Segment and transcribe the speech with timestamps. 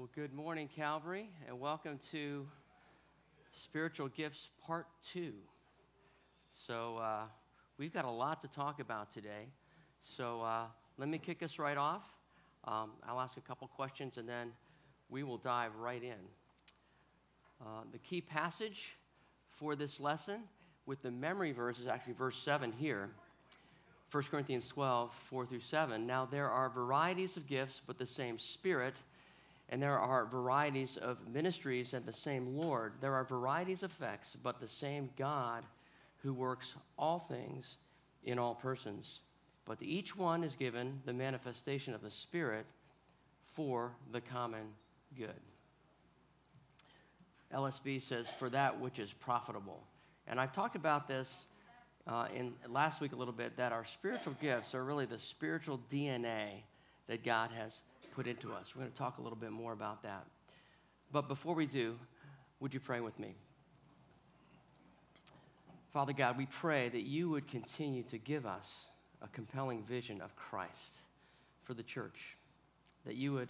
[0.00, 2.46] Well, good morning, Calvary, and welcome to
[3.52, 5.34] Spiritual Gifts Part 2.
[6.52, 7.24] So, uh,
[7.76, 9.48] we've got a lot to talk about today.
[10.00, 10.62] So, uh,
[10.96, 12.00] let me kick us right off.
[12.64, 14.52] Um, I'll ask a couple questions and then
[15.10, 16.24] we will dive right in.
[17.60, 18.96] Uh, the key passage
[19.50, 20.44] for this lesson
[20.86, 23.10] with the memory verse is actually verse 7 here.
[24.10, 26.06] 1 Corinthians 12, 4 through 7.
[26.06, 28.94] Now, there are varieties of gifts, but the same Spirit
[29.70, 32.92] and there are varieties of ministries and the same Lord.
[33.00, 35.64] There are varieties of effects, but the same God
[36.22, 37.76] who works all things
[38.24, 39.20] in all persons.
[39.64, 42.66] But to each one is given the manifestation of the Spirit
[43.46, 44.66] for the common
[45.16, 45.40] good.
[47.54, 49.82] LSB says, for that which is profitable.
[50.26, 51.46] And I've talked about this
[52.08, 55.80] uh, in last week a little bit that our spiritual gifts are really the spiritual
[55.90, 56.62] DNA
[57.06, 58.74] that God has put into us.
[58.74, 60.26] We're going to talk a little bit more about that.
[61.12, 61.96] But before we do,
[62.60, 63.34] would you pray with me?
[65.92, 68.84] Father God, we pray that you would continue to give us
[69.22, 70.96] a compelling vision of Christ
[71.64, 72.36] for the church,
[73.04, 73.48] that you would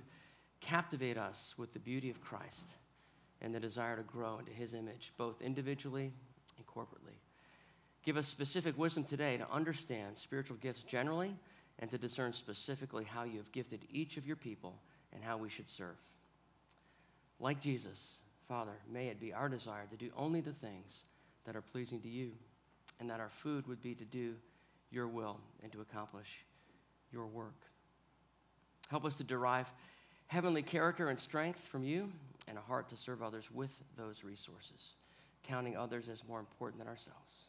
[0.60, 2.66] captivate us with the beauty of Christ
[3.42, 6.12] and the desire to grow into his image, both individually
[6.56, 7.16] and corporately.
[8.02, 11.34] Give us specific wisdom today to understand spiritual gifts generally
[11.80, 14.78] and to discern specifically how you have gifted each of your people
[15.12, 15.96] and how we should serve.
[17.40, 17.98] Like Jesus,
[18.46, 21.04] Father, may it be our desire to do only the things
[21.46, 22.32] that are pleasing to you,
[23.00, 24.34] and that our food would be to do
[24.90, 26.28] your will and to accomplish
[27.12, 27.54] your work.
[28.90, 29.66] Help us to derive
[30.26, 32.10] heavenly character and strength from you
[32.46, 34.92] and a heart to serve others with those resources,
[35.44, 37.46] counting others as more important than ourselves.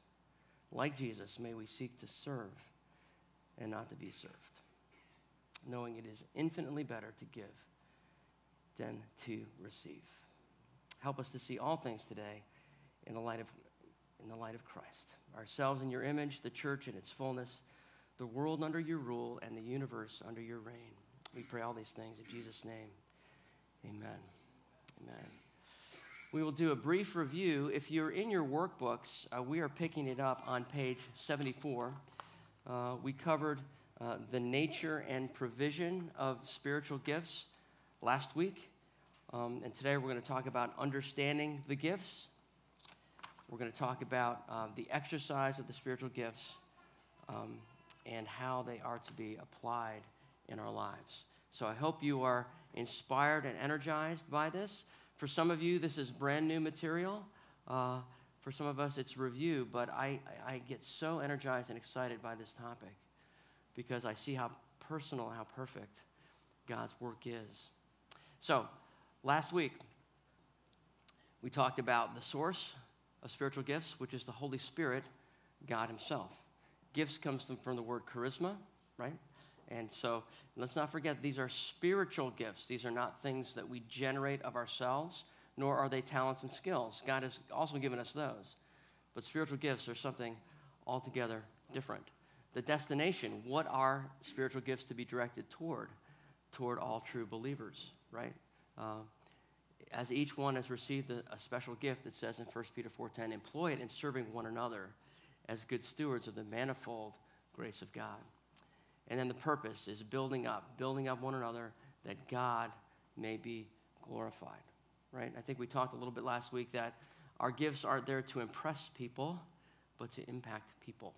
[0.72, 2.52] Like Jesus, may we seek to serve
[3.62, 4.34] and not to be served,
[5.68, 7.44] knowing it is infinitely better to give
[8.78, 10.02] than to receive.
[11.00, 12.44] Help us to see all things today
[13.08, 13.48] in the light of,
[14.22, 17.62] in the light of Christ, ourselves in your image, the church in its fullness,
[18.18, 20.94] the world under your rule, and the universe under your reign.
[21.36, 22.90] We pray all these things in Jesus' name.
[23.86, 24.20] Amen.
[25.04, 25.26] Amen.
[26.32, 27.70] We will do a brief review.
[27.74, 31.94] If you're in your workbooks, uh, we are picking it up on page 74
[32.68, 33.60] uh, we covered
[34.00, 37.46] uh, the nature and provision of spiritual gifts
[38.02, 38.70] last week.
[39.34, 42.28] Um, and today we're going to talk about understanding the gifts.
[43.50, 46.44] We're going to talk about uh, the exercise of the spiritual gifts
[47.30, 47.58] um,
[48.06, 50.02] and how they are to be applied
[50.50, 51.26] in our lives.
[51.52, 54.84] So I hope you are inspired and energized by this.
[55.18, 57.26] For some of you, this is brand new material.
[57.68, 58.00] Uh,
[58.42, 62.36] for some of us, it's review, but I, I get so energized and excited by
[62.36, 62.94] this topic
[63.76, 66.02] because I see how personal, how perfect
[66.68, 67.70] God's work is.
[68.40, 68.66] So,
[69.24, 69.74] last week,
[71.44, 72.74] we talked about the source
[73.22, 75.04] of spiritual gifts, which is the Holy Spirit,
[75.68, 76.32] God Himself.
[76.94, 78.56] Gifts comes from the word charisma,
[78.98, 79.14] right?
[79.70, 80.24] And so
[80.58, 82.66] let's not forget these are spiritual gifts.
[82.66, 85.24] These are not things that we generate of ourselves
[85.58, 87.02] nor are they talents and skills.
[87.06, 88.56] God has also given us those.
[89.14, 90.36] But spiritual gifts are something
[90.88, 92.04] altogether different.
[92.54, 95.90] The destination, what are spiritual gifts to be directed toward?
[96.52, 98.34] Toward all true believers, right?
[98.78, 99.00] Uh,
[99.94, 103.32] as each one has received a, a, special gift, it says in 1 Peter 4.10,
[103.32, 104.90] employ it in serving one another
[105.50, 107.14] as good stewards of the manifold
[107.54, 108.20] grace of God.
[109.10, 111.72] And then the purpose is building up, building up one another
[112.06, 112.72] that God
[113.18, 113.68] may be
[114.08, 114.62] glorified
[115.12, 115.32] right?
[115.38, 116.96] I think we talked a little bit last week that
[117.40, 119.40] our gifts aren't there to impress people,
[119.98, 121.14] but to impact people.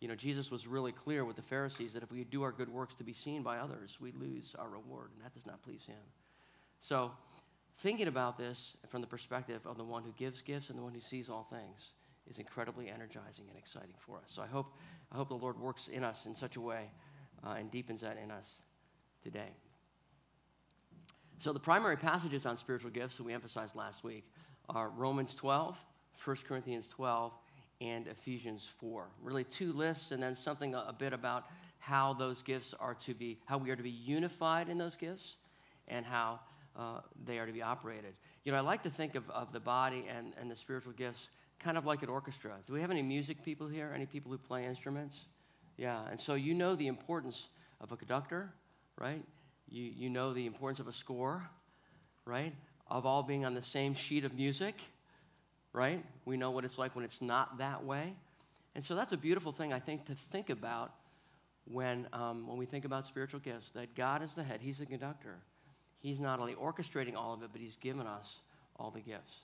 [0.00, 2.68] You know, Jesus was really clear with the Pharisees that if we do our good
[2.68, 5.84] works to be seen by others, we lose our reward, and that does not please
[5.84, 5.96] him.
[6.78, 7.10] So,
[7.78, 10.94] thinking about this from the perspective of the one who gives gifts and the one
[10.94, 11.92] who sees all things
[12.28, 14.24] is incredibly energizing and exciting for us.
[14.26, 14.74] So I hope,
[15.12, 16.90] I hope the Lord works in us in such a way
[17.44, 18.62] uh, and deepens that in us
[19.22, 19.50] today.
[21.40, 24.24] So the primary passages on spiritual gifts that we emphasized last week
[24.68, 25.74] are Romans 12,
[26.22, 27.32] 1 Corinthians 12,
[27.80, 29.06] and Ephesians 4.
[29.22, 31.46] Really two lists and then something a, bit about
[31.78, 35.36] how those gifts are to be, how we are to be unified in those gifts
[35.88, 36.40] and how
[36.76, 38.12] uh, they are to be operated.
[38.44, 41.30] You know, I like to think of, of the body and, and the spiritual gifts
[41.58, 42.52] kind of like an orchestra.
[42.66, 43.90] Do we have any music people here?
[43.94, 45.24] Any people who play instruments?
[45.78, 47.48] Yeah, and so you know the importance
[47.80, 48.52] of a conductor,
[48.98, 49.24] right?
[49.70, 51.42] You, you know the importance of a score,
[52.24, 52.52] right?
[52.88, 54.74] Of all being on the same sheet of music,
[55.72, 56.04] right?
[56.24, 58.14] We know what it's like when it's not that way.
[58.74, 60.92] And so that's a beautiful thing, I think, to think about
[61.64, 64.86] when, um, when we think about spiritual gifts that God is the head, He's the
[64.86, 65.36] conductor.
[66.00, 68.40] He's not only orchestrating all of it, but He's given us
[68.76, 69.40] all the gifts.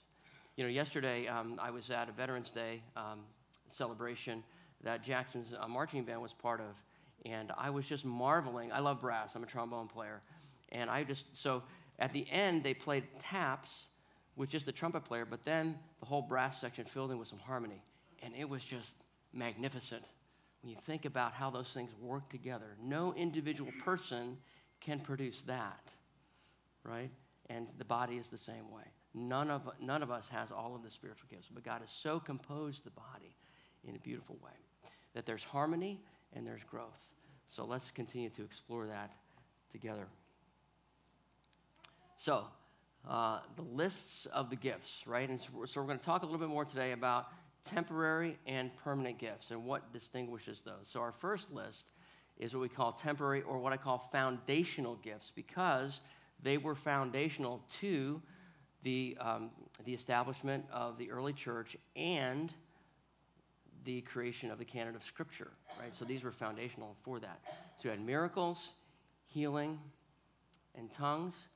[0.56, 3.20] You know, yesterday um, I was at a Veterans Day um,
[3.68, 4.42] celebration
[4.82, 6.66] that Jackson's uh, marching band was part of,
[7.26, 8.72] and I was just marveling.
[8.72, 9.34] I love brass.
[9.34, 10.20] I'm a trombone player,
[10.70, 11.62] and I just so
[11.98, 13.86] at the end they played taps
[14.36, 17.38] with just the trumpet player, but then the whole brass section filled in with some
[17.38, 17.82] harmony,
[18.22, 18.94] and it was just
[19.32, 20.04] magnificent.
[20.62, 24.36] When you think about how those things work together, no individual person
[24.80, 25.90] can produce that,
[26.84, 27.10] right?
[27.48, 28.82] And the body is the same way.
[29.14, 32.20] None of, none of us has all of the spiritual gifts, but God has so
[32.20, 33.36] composed the body
[33.84, 34.50] in a beautiful way
[35.14, 36.00] that there's harmony
[36.34, 37.06] and there's growth.
[37.48, 39.10] So let's continue to explore that
[39.70, 40.06] together.
[42.16, 42.44] So,
[43.08, 45.28] uh, the lists of the gifts, right?
[45.28, 47.26] And so, so we're going to talk a little bit more today about
[47.64, 50.88] temporary and permanent gifts and what distinguishes those.
[50.88, 51.92] So, our first list
[52.38, 56.00] is what we call temporary or what I call foundational gifts because
[56.42, 58.20] they were foundational to
[58.82, 59.50] the, um,
[59.84, 62.52] the establishment of the early church and
[63.86, 65.94] the creation of the canon of Scripture, right?
[65.94, 67.40] So these were foundational for that.
[67.78, 68.72] So you had miracles,
[69.28, 69.78] healing,
[70.74, 71.46] and tongues,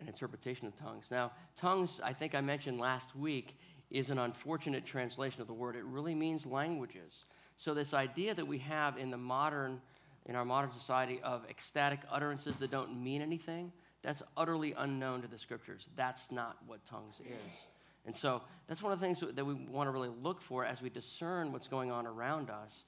[0.00, 1.06] and interpretation of tongues.
[1.10, 3.58] Now, tongues, I think I mentioned last week,
[3.90, 5.76] is an unfortunate translation of the word.
[5.76, 7.26] It really means languages.
[7.56, 9.80] So this idea that we have in the modern,
[10.26, 13.70] in our modern society of ecstatic utterances that don't mean anything,
[14.02, 15.88] that's utterly unknown to the scriptures.
[15.96, 17.66] That's not what tongues is.
[18.04, 20.82] And so that's one of the things that we want to really look for as
[20.82, 22.84] we discern what's going on around us.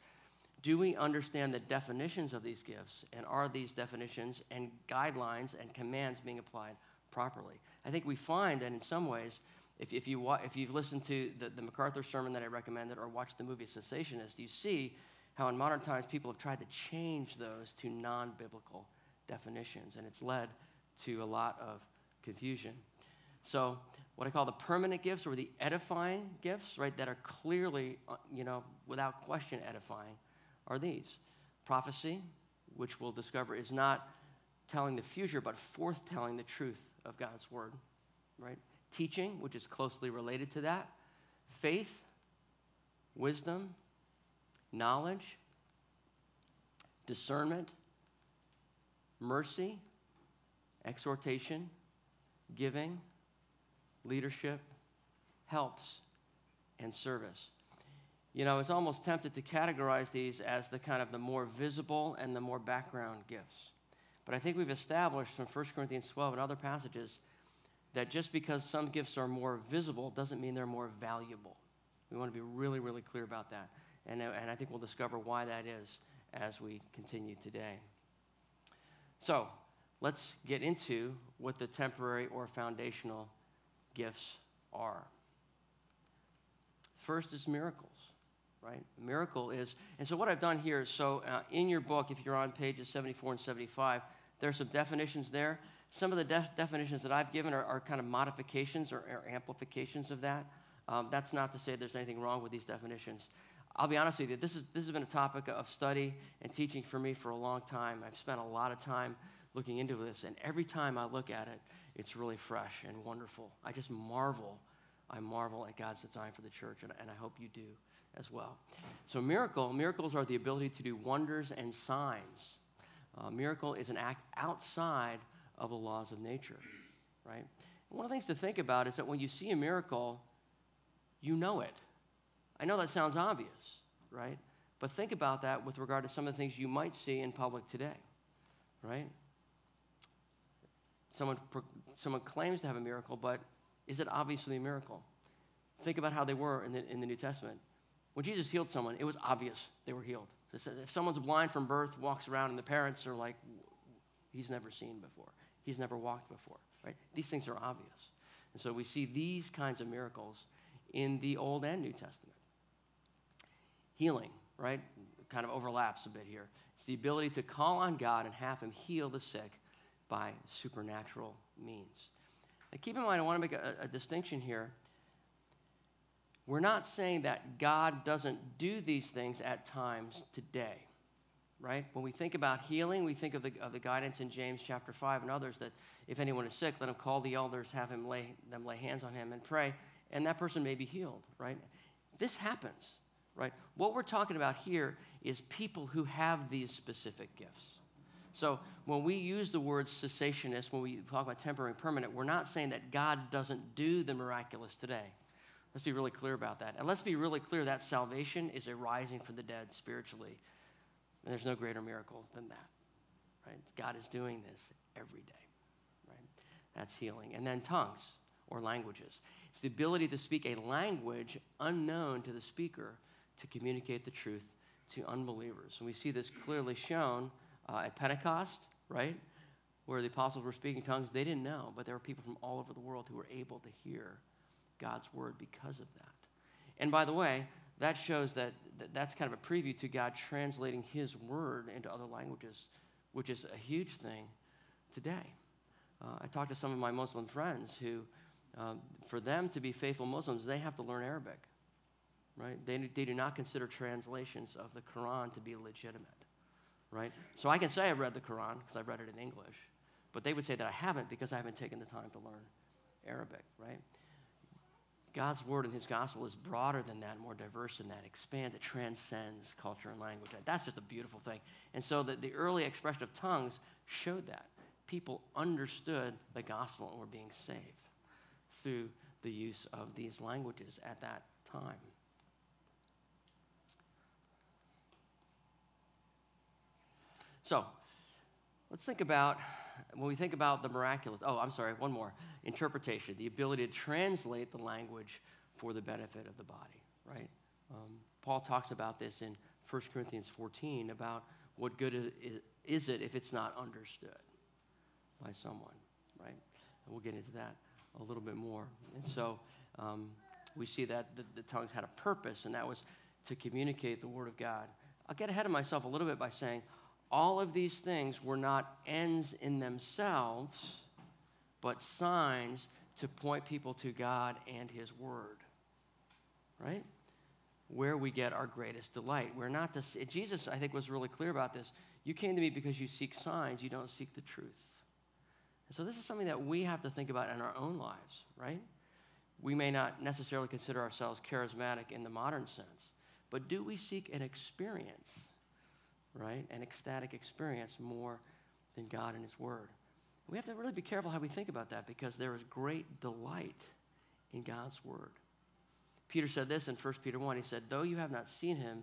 [0.63, 3.05] Do we understand the definitions of these gifts?
[3.13, 6.77] And are these definitions and guidelines and commands being applied
[7.11, 7.61] properly?
[7.85, 9.41] I think we find that in some ways,
[9.79, 13.09] if, if, you, if you've listened to the, the MacArthur sermon that I recommended or
[13.09, 14.97] watched the movie Cessationist, you see
[15.35, 18.87] how in modern times people have tried to change those to non biblical
[19.29, 19.97] definitions.
[19.97, 20.49] And it's led
[21.05, 21.81] to a lot of
[22.23, 22.73] confusion.
[23.43, 23.79] So,
[24.17, 28.17] what I call the permanent gifts or the edifying gifts, right, that are clearly, uh,
[28.33, 30.15] you know, without question edifying,
[30.69, 31.19] are these
[31.65, 32.23] prophecy,
[32.77, 34.09] which we'll discover is not
[34.71, 37.73] telling the future, but forthtelling the truth of God's word,
[38.39, 38.59] right?
[38.93, 40.89] Teaching, which is closely related to that,
[41.61, 42.03] faith,
[43.17, 43.75] wisdom,
[44.73, 45.39] knowledge,
[47.07, 47.69] discernment,
[49.21, 49.79] mercy,
[50.85, 51.69] exhortation,
[52.55, 53.01] giving,
[54.05, 54.61] leadership,
[55.47, 56.01] helps,
[56.79, 57.49] and service.
[58.33, 62.17] You know, it's almost tempted to categorize these as the kind of the more visible
[62.21, 63.71] and the more background gifts.
[64.27, 67.21] But I think we've established from 1 Corinthians 12 and other passages
[67.95, 71.57] that just because some gifts are more visible doesn't mean they're more valuable.
[72.11, 73.71] We want to be really, really clear about that.
[74.07, 75.99] And, and I think we'll discover why that is
[76.33, 77.79] as we continue today.
[79.21, 79.47] So,
[80.01, 83.29] let's get into what the temporary or foundational
[83.95, 84.39] gifts
[84.73, 85.05] are.
[86.99, 87.91] First is miracles,
[88.63, 88.83] right?
[88.99, 92.25] miracle is, and so what I've done here is so uh, in your book, if
[92.25, 94.03] you're on pages 74 and 75,
[94.41, 95.61] there's some definitions there.
[95.91, 99.25] Some of the def- definitions that I've given are, are kind of modifications or, or
[99.31, 100.45] amplifications of that.
[100.89, 103.29] Um, that's not to say there's anything wrong with these definitions.
[103.77, 106.53] I'll be honest with you, this, is, this has been a topic of study and
[106.53, 108.05] teaching for me for a long time.
[108.07, 109.17] I've spent a lot of time
[109.55, 111.61] looking into this, and every time I look at it,
[111.97, 113.51] it's really fresh and wonderful.
[113.65, 114.59] I just marvel.
[115.11, 117.67] I marvel at God's design for the church, and, and I hope you do
[118.19, 118.57] as well.
[119.07, 122.59] So, miracle, miracles are the ability to do wonders and signs.
[123.19, 125.19] Uh, miracle is an act outside
[125.59, 126.59] of the laws of nature,
[127.25, 127.47] right?
[127.91, 130.21] One of the things to think about is that when you see a miracle,
[131.21, 131.75] you know it.
[132.59, 133.79] I know that sounds obvious,
[134.11, 134.39] right?
[134.81, 137.33] But think about that with regard to some of the things you might see in
[137.33, 137.97] public today,
[138.83, 139.09] right?
[141.11, 141.39] Someone,
[141.97, 143.41] someone claims to have a miracle, but
[143.87, 145.03] is it obviously a miracle?
[145.85, 147.59] Think about how they were in the, in the New Testament.
[148.15, 150.29] When Jesus healed someone, it was obvious they were healed.
[150.53, 153.35] If someone's blind from birth, walks around, and the parents are like,
[154.33, 155.33] he's never seen before,
[155.65, 156.95] he's never walked before, right?
[157.15, 158.11] These things are obvious.
[158.53, 160.47] And so we see these kinds of miracles
[160.93, 162.37] in the Old and New Testament.
[163.97, 164.81] Healing, right?
[165.29, 166.49] Kind of overlaps a bit here.
[166.77, 169.61] It's the ability to call on God and have Him heal the sick
[170.09, 172.11] by supernatural means.
[172.73, 174.71] Now, keep in mind, I want to make a, a distinction here.
[176.47, 180.77] We're not saying that God doesn't do these things at times today,
[181.59, 181.87] right?
[181.95, 184.93] When we think about healing, we think of the, of the guidance in James chapter
[184.93, 185.73] 5 and others that
[186.07, 189.05] if anyone is sick, let him call the elders, have him lay, them lay hands
[189.05, 189.73] on him and pray,
[190.11, 191.57] and that person may be healed, right?
[192.19, 192.93] This happens,
[193.35, 193.53] right?
[193.77, 197.79] What we're talking about here is people who have these specific gifts.
[198.35, 202.25] So when we use the word cessationist, when we talk about temporary and permanent, we're
[202.25, 205.07] not saying that God doesn't do the miraculous today.
[205.73, 206.75] Let's be really clear about that.
[206.77, 210.37] And let's be really clear that salvation is a rising from the dead spiritually.
[211.25, 212.69] And there's no greater miracle than that.
[213.47, 213.61] Right?
[213.77, 215.33] God is doing this every day.
[216.09, 216.29] Right?
[216.77, 217.35] That's healing.
[217.37, 218.13] And then tongues
[218.49, 219.21] or languages.
[219.53, 222.97] It's the ability to speak a language unknown to the speaker
[223.41, 224.45] to communicate the truth
[224.95, 225.77] to unbelievers.
[225.79, 227.31] And we see this clearly shown
[227.69, 229.17] uh, at Pentecost, right?
[229.87, 231.11] Where the apostles were speaking tongues.
[231.11, 233.59] They didn't know, but there were people from all over the world who were able
[233.61, 234.19] to hear
[234.81, 236.09] God's word because of that.
[236.79, 237.47] And by the way,
[237.81, 238.53] that shows that
[238.93, 242.69] that's kind of a preview to God translating his word into other languages,
[243.13, 244.27] which is a huge thing
[244.93, 245.33] today.
[246.03, 248.01] Uh, I talked to some of my Muslim friends who,
[248.59, 251.39] um, for them to be faithful Muslims, they have to learn Arabic,
[252.37, 252.59] right?
[252.67, 256.25] They, they do not consider translations of the Quran to be legitimate
[256.95, 257.13] right?
[257.35, 259.57] So I can say I've read the Quran because I've read it in English,
[260.13, 262.41] but they would say that I haven't because I haven't taken the time to learn
[263.07, 263.81] Arabic, right?
[265.15, 268.61] God's word and his gospel is broader than that, more diverse than that, expands, it
[268.61, 270.33] transcends culture and language.
[270.45, 271.39] That's just a beautiful thing.
[271.73, 274.47] And so the, the early expression of tongues showed that.
[274.87, 277.59] People understood the gospel and were being saved
[278.63, 278.89] through
[279.23, 281.77] the use of these languages at that time.
[287.45, 287.65] So
[288.71, 289.39] let's think about
[289.95, 291.21] when we think about the miraculous.
[291.25, 292.13] Oh, I'm sorry, one more.
[292.45, 295.21] Interpretation, the ability to translate the language
[295.57, 297.29] for the benefit of the body, right?
[297.71, 299.37] Um, Paul talks about this in
[299.71, 301.25] 1 Corinthians 14 about
[301.57, 302.13] what good
[302.65, 304.11] is, it if it's not understood
[305.23, 305.75] by someone,
[306.19, 306.31] right?
[306.31, 307.57] And we'll get into that
[308.01, 308.67] a little bit more.
[308.95, 309.39] And so
[309.79, 310.11] um,
[310.57, 312.83] we see that the, the tongues had a purpose, and that was
[313.27, 314.67] to communicate the Word of God.
[315.09, 316.63] I'll get ahead of myself a little bit by saying
[317.15, 320.79] all of these things were not ends in themselves,
[321.61, 325.39] but signs to point people to God and His Word.
[326.59, 326.83] Right?
[327.69, 329.31] Where we get our greatest delight.
[329.37, 331.71] We're not the Jesus, I think, was really clear about this.
[332.03, 334.51] You came to me because you seek signs, you don't seek the truth.
[335.69, 338.25] And so this is something that we have to think about in our own lives,
[338.37, 338.61] right?
[339.41, 342.91] We may not necessarily consider ourselves charismatic in the modern sense,
[343.31, 345.21] but do we seek an experience?
[346.15, 346.45] Right?
[346.51, 348.21] An ecstatic experience more
[348.77, 349.69] than God and His Word.
[350.29, 353.01] We have to really be careful how we think about that because there is great
[353.01, 353.65] delight
[354.33, 355.11] in God's Word.
[356.09, 357.37] Peter said this in 1 Peter 1.
[357.37, 358.83] He said, Though you have not seen him,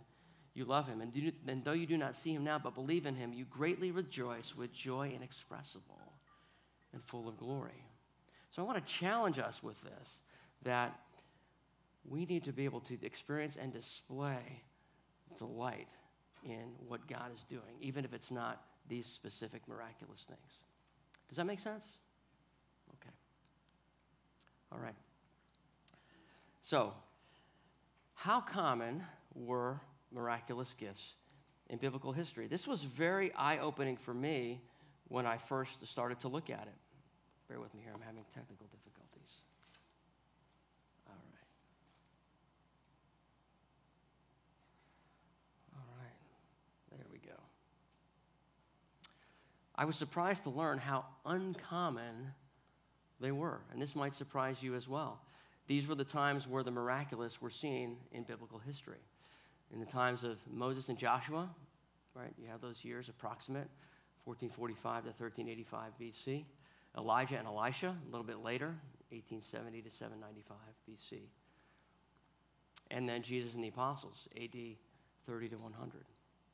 [0.53, 1.01] you love him.
[1.01, 3.45] And, do, and though you do not see him now, but believe in him, you
[3.45, 6.13] greatly rejoice with joy inexpressible
[6.93, 7.85] and full of glory.
[8.51, 10.09] So I want to challenge us with this
[10.63, 10.93] that
[12.07, 14.61] we need to be able to experience and display
[15.37, 15.87] delight
[16.43, 20.63] in what God is doing, even if it's not these specific miraculous things.
[21.29, 21.85] Does that make sense?
[23.01, 23.13] Okay.
[24.71, 24.95] All right.
[26.61, 26.93] So,
[28.13, 29.79] how common were
[30.11, 31.15] miraculous gifts
[31.69, 32.47] in biblical history?
[32.47, 34.61] This was very eye opening for me
[35.07, 36.73] when I first started to look at it.
[37.49, 39.41] Bear with me here, I'm having technical difficulties.
[49.75, 52.31] I was surprised to learn how uncommon
[53.19, 53.61] they were.
[53.71, 55.21] And this might surprise you as well.
[55.67, 58.99] These were the times where the miraculous were seen in biblical history.
[59.73, 61.49] In the times of Moses and Joshua,
[62.13, 62.33] right?
[62.37, 63.69] You have those years approximate,
[64.25, 66.45] 1445 to 1385 BC.
[66.97, 68.75] Elijah and Elisha, a little bit later,
[69.09, 70.57] 1870 to 795
[70.89, 71.21] BC.
[72.89, 74.57] And then Jesus and the apostles, AD
[75.25, 76.05] 30 to 100.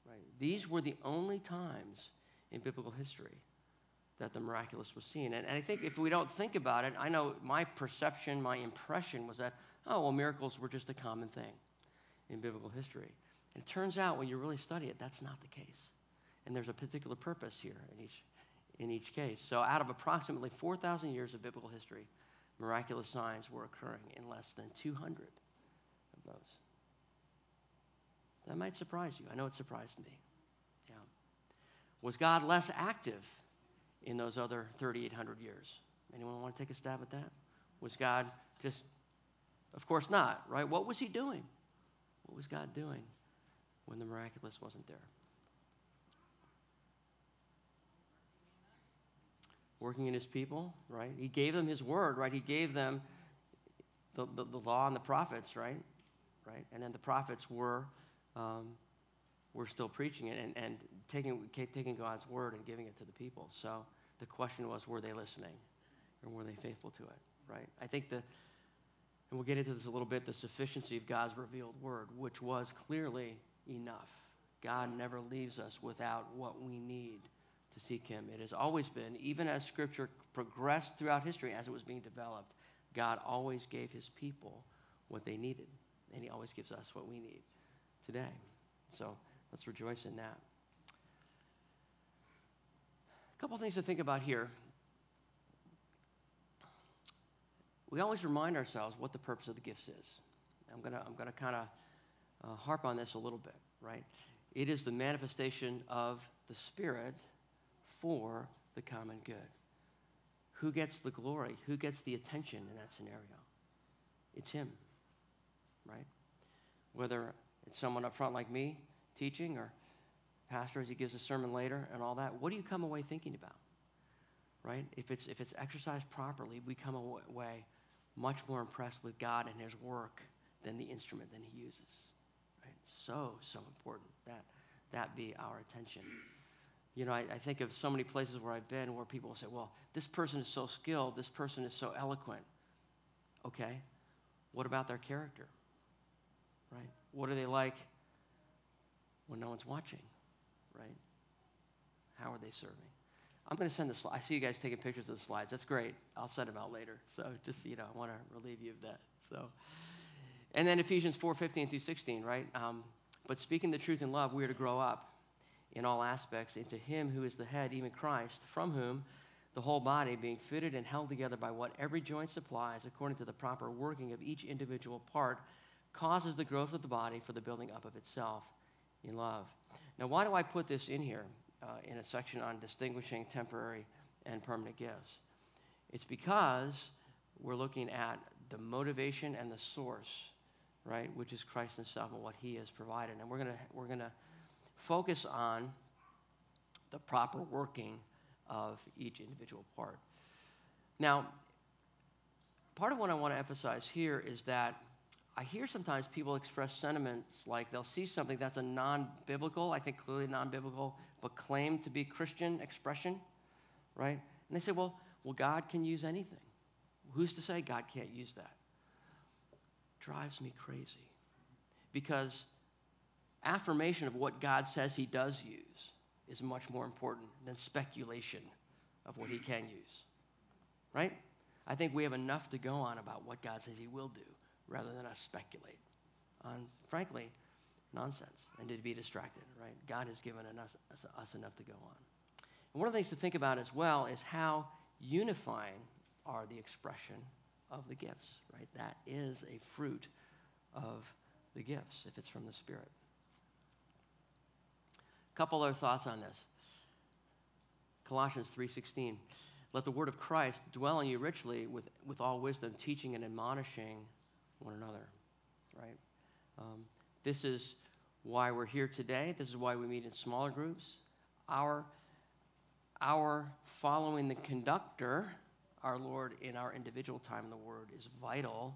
[0.05, 0.19] Right?
[0.39, 2.09] These were the only times
[2.51, 3.41] in biblical history
[4.19, 5.33] that the miraculous was seen.
[5.33, 8.57] And, and, I think if we don't think about it, I know my perception, my
[8.57, 9.53] impression was that,
[9.85, 11.53] oh, well, miracles were just a common thing
[12.29, 13.13] in biblical history.
[13.53, 15.91] And it turns out when you really study it, that's not the case.
[16.45, 18.23] And there's a particular purpose here in each,
[18.79, 19.39] in each case.
[19.41, 22.07] So out of approximately 4,000 years of biblical history,
[22.59, 25.27] miraculous signs were occurring in less than 200
[26.17, 26.57] of those.
[28.47, 29.25] That might surprise you.
[29.31, 30.17] I know it surprised me.
[32.01, 33.23] Was God less active
[34.05, 35.79] in those other 3,800 years?
[36.15, 37.31] Anyone want to take a stab at that?
[37.81, 38.25] Was God
[38.61, 38.83] just,
[39.73, 40.67] of course not, right?
[40.67, 41.43] What was he doing?
[42.25, 43.01] What was God doing
[43.85, 44.97] when the miraculous wasn't there?
[49.79, 51.11] Working in his people, right?
[51.17, 52.33] He gave them his word, right?
[52.33, 53.01] He gave them
[54.15, 55.81] the, the, the law and the prophets, right?
[56.45, 56.65] Right?
[56.73, 57.85] And then the prophets were
[58.35, 58.69] um,
[59.57, 63.11] we're still preaching it and, and taking, taking God's word and giving it to the
[63.13, 63.49] people.
[63.51, 63.83] So
[64.19, 65.51] the question was, were they listening?
[66.23, 67.67] And were they faithful to it, right?
[67.81, 68.23] I think the, and
[69.31, 72.71] we'll get into this a little bit, the sufficiency of God's revealed word, which was
[72.85, 73.35] clearly
[73.67, 74.09] enough.
[74.61, 77.21] God never leaves us without what we need
[77.73, 78.25] to seek Him.
[78.33, 82.53] It has always been, even as Scripture progressed throughout history, as it was being developed,
[82.95, 84.63] God always gave His people
[85.07, 85.67] what they needed,
[86.13, 87.41] and He always gives us what we need
[88.05, 88.33] today.
[88.89, 89.17] So
[89.51, 90.37] let's rejoice in that.
[93.37, 94.49] A couple things to think about here.
[97.89, 100.19] We always remind ourselves what the purpose of the gifts is.
[100.73, 101.67] I'm going to I'm gonna kind of
[102.43, 104.03] uh, harp on this a little bit, right?
[104.53, 107.15] It is the manifestation of the Spirit
[107.99, 109.35] for the common good.
[110.53, 111.55] Who gets the glory?
[111.67, 113.21] Who gets the attention in that scenario?
[114.35, 114.71] It's Him,
[115.85, 116.05] right?
[116.93, 117.33] Whether
[117.65, 118.77] it's someone up front like me
[119.17, 119.71] teaching or
[120.49, 123.01] pastor as he gives a sermon later and all that, what do you come away
[123.01, 123.55] thinking about?
[124.63, 124.85] Right?
[124.97, 127.65] If it's if it's exercised properly, we come away
[128.15, 130.21] much more impressed with God and his work
[130.63, 132.09] than the instrument that he uses.
[132.63, 132.73] Right?
[132.85, 134.43] So, so important that
[134.91, 136.01] that be our attention.
[136.95, 139.45] You know, I, I, think of so many places where I've been where people say,
[139.51, 142.41] well, this person is so skilled, this person is so eloquent.
[143.45, 143.81] Okay,
[144.53, 145.45] what about their character?
[146.71, 146.89] Right?
[147.11, 147.75] What are they like
[149.27, 149.99] when no one's watching?
[150.77, 150.95] Right?
[152.15, 152.75] How are they serving?
[153.49, 154.09] I'm going to send the.
[154.09, 155.51] I see you guys taking pictures of the slides.
[155.51, 155.95] That's great.
[156.17, 156.97] I'll send them out later.
[157.07, 158.99] So just, you know, I want to relieve you of that.
[159.29, 159.45] So,
[160.53, 162.45] and then Ephesians 4 15 through 16, right?
[162.55, 162.83] Um,
[163.25, 165.13] but speaking the truth in love, we are to grow up
[165.73, 169.03] in all aspects into Him who is the head, even Christ, from whom
[169.53, 173.25] the whole body, being fitted and held together by what every joint supplies, according to
[173.25, 175.39] the proper working of each individual part,
[175.93, 178.43] causes the growth of the body for the building up of itself
[179.03, 179.45] in love.
[179.99, 181.25] Now, why do I put this in here?
[181.63, 183.85] uh, in a section on distinguishing temporary
[184.25, 185.17] and permanent gifts.
[185.91, 186.89] It's because
[187.41, 190.31] we're looking at the motivation and the source,
[190.85, 193.15] right, which is Christ Himself and what He has provided.
[193.19, 194.11] And we're gonna we're gonna
[194.75, 195.71] focus on
[196.91, 197.99] the proper working
[198.49, 199.97] of each individual part.
[200.99, 201.27] Now,
[202.75, 204.75] part of what I want to emphasize here is that
[205.37, 209.77] I hear sometimes people express sentiments like they'll see something that's a non biblical, I
[209.77, 213.21] think clearly non biblical, but claim to be Christian expression,
[213.95, 214.19] right?
[214.49, 216.39] And they say, well, well, God can use anything.
[217.11, 218.51] Who's to say God can't use that?
[219.99, 221.05] Drives me crazy.
[221.93, 222.45] Because
[223.43, 225.91] affirmation of what God says he does use
[226.27, 228.41] is much more important than speculation
[229.05, 230.03] of what he can use.
[230.93, 231.13] Right?
[231.67, 234.21] I think we have enough to go on about what God says he will do
[234.67, 235.79] rather than us speculate
[236.43, 237.29] on, frankly,
[237.93, 239.75] nonsense and to be distracted, right?
[239.87, 240.75] God has given us,
[241.17, 241.95] us enough to go on.
[242.73, 244.65] And one of the things to think about as well is how
[244.99, 245.81] unifying
[246.25, 247.15] are the expression
[247.71, 248.67] of the gifts, right?
[248.75, 250.07] That is a fruit
[250.75, 251.11] of
[251.55, 252.89] the gifts if it's from the Spirit.
[255.33, 256.45] A couple other thoughts on this.
[258.05, 259.17] Colossians 3:16.
[259.73, 263.23] Let the word of Christ dwell in you richly with, with all wisdom, teaching and
[263.23, 264.05] admonishing
[264.59, 265.07] one another,
[265.79, 265.97] right?
[266.57, 266.85] Um,
[267.23, 267.75] this is
[268.23, 269.35] why we're here today.
[269.37, 270.97] This is why we meet in smaller groups.
[271.49, 271.85] Our,
[273.01, 275.31] our following the conductor,
[275.83, 278.75] our Lord, in our individual time in the Word is vital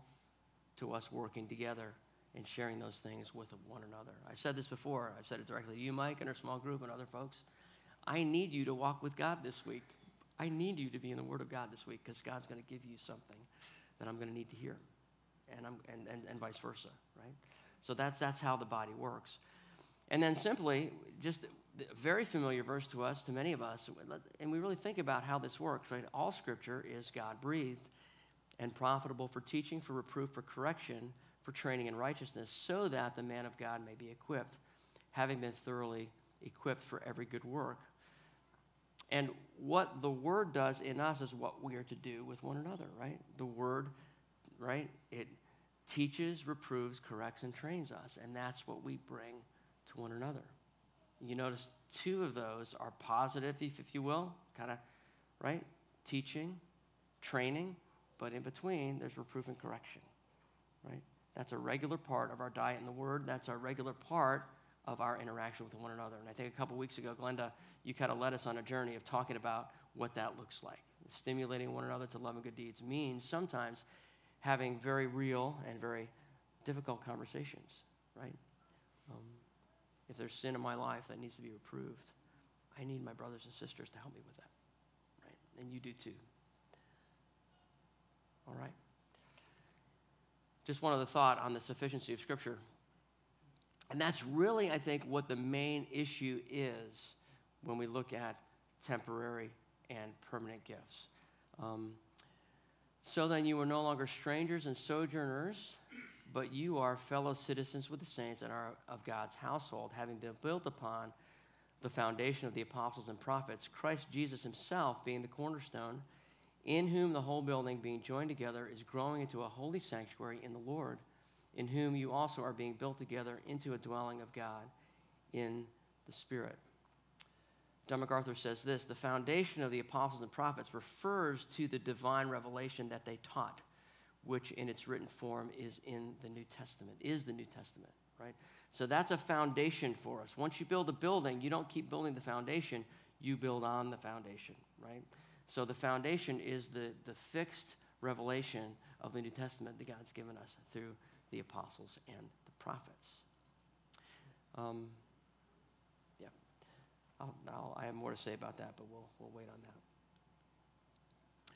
[0.77, 1.93] to us working together
[2.35, 4.13] and sharing those things with one another.
[4.29, 5.11] I said this before.
[5.17, 7.43] I've said it directly to you, Mike, and our small group and other folks.
[8.07, 9.83] I need you to walk with God this week.
[10.39, 12.61] I need you to be in the Word of God this week because God's going
[12.61, 13.37] to give you something
[13.99, 14.77] that I'm going to need to hear
[15.57, 17.33] and, and, and, and vice versa, right?
[17.81, 19.39] So that's, that's how the body works.
[20.09, 21.45] And then simply, just
[21.79, 23.89] a very familiar verse to us, to many of us,
[24.39, 26.03] and we really think about how this works, right?
[26.13, 27.87] All scripture is God breathed
[28.59, 33.23] and profitable for teaching, for reproof, for correction, for training in righteousness, so that the
[33.23, 34.57] man of God may be equipped,
[35.11, 36.09] having been thoroughly
[36.43, 37.79] equipped for every good work.
[39.11, 42.57] And what the word does in us is what we are to do with one
[42.57, 43.19] another, right?
[43.37, 43.89] The word,
[44.59, 44.89] right?
[45.11, 45.27] It
[45.93, 48.17] teaches, reproves, corrects, and trains us.
[48.23, 49.35] And that's what we bring
[49.87, 50.43] to one another.
[51.19, 54.77] You notice two of those are positive, if, if you will, kind of,
[55.43, 55.63] right?
[56.05, 56.57] Teaching,
[57.21, 57.75] training,
[58.17, 60.01] but in between, there's reproof and correction,
[60.89, 61.01] right?
[61.35, 63.23] That's a regular part of our diet in the Word.
[63.25, 64.43] That's a regular part
[64.85, 66.15] of our interaction with one another.
[66.19, 67.51] And I think a couple weeks ago, Glenda,
[67.83, 70.79] you kind of led us on a journey of talking about what that looks like.
[71.09, 73.83] Stimulating one another to love and good deeds means sometimes
[74.41, 76.09] having very real and very
[76.65, 77.71] difficult conversations,
[78.15, 78.35] right?
[79.09, 79.23] Um,
[80.09, 82.11] if there's sin in my life that needs to be reproved,
[82.79, 84.49] I need my brothers and sisters to help me with that.
[85.25, 85.37] Right?
[85.59, 86.13] And you do too.
[88.47, 88.73] All right.
[90.65, 92.57] Just one other thought on the sufficiency of Scripture.
[93.89, 97.13] And that's really, I think, what the main issue is
[97.63, 98.37] when we look at
[98.85, 99.51] temporary
[99.89, 101.07] and permanent gifts.
[101.61, 101.91] Um,
[103.03, 105.77] so then you are no longer strangers and sojourners,
[106.33, 110.35] but you are fellow citizens with the saints and are of God's household, having been
[110.41, 111.11] built upon
[111.81, 116.01] the foundation of the apostles and prophets, Christ Jesus himself being the cornerstone,
[116.63, 120.53] in whom the whole building being joined together is growing into a holy sanctuary in
[120.53, 120.99] the Lord,
[121.55, 124.63] in whom you also are being built together into a dwelling of God
[125.33, 125.65] in
[126.05, 126.57] the Spirit.
[127.91, 132.29] John MacArthur says this the foundation of the apostles and prophets refers to the divine
[132.29, 133.59] revelation that they taught,
[134.23, 138.33] which in its written form is in the New Testament, is the New Testament, right?
[138.71, 140.37] So that's a foundation for us.
[140.37, 142.85] Once you build a building, you don't keep building the foundation,
[143.19, 145.03] you build on the foundation, right?
[145.47, 148.67] So the foundation is the, the fixed revelation
[149.01, 150.95] of the New Testament that God's given us through
[151.29, 153.09] the apostles and the prophets.
[154.55, 154.85] Um,
[157.21, 159.73] I'll, I'll, i have more to say about that, but we'll, we'll wait on that.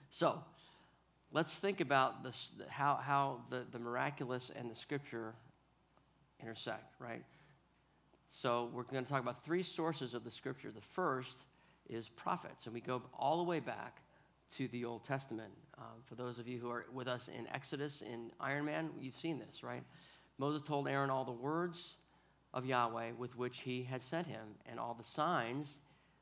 [0.10, 0.40] So
[1.32, 5.34] let's think about this, how, how the, the miraculous and the scripture
[6.42, 7.24] intersect, right?
[8.28, 10.72] So we're going to talk about three sources of the scripture.
[10.72, 11.38] The first
[11.90, 14.02] is prophets, and we go all the way back
[14.58, 15.52] to the Old Testament.
[15.78, 19.16] Um, for those of you who are with us in Exodus, in Iron Man, you've
[19.16, 19.84] seen this, right?
[20.38, 21.96] Moses told Aaron all the words
[22.56, 25.78] of Yahweh with which he had sent him and all the signs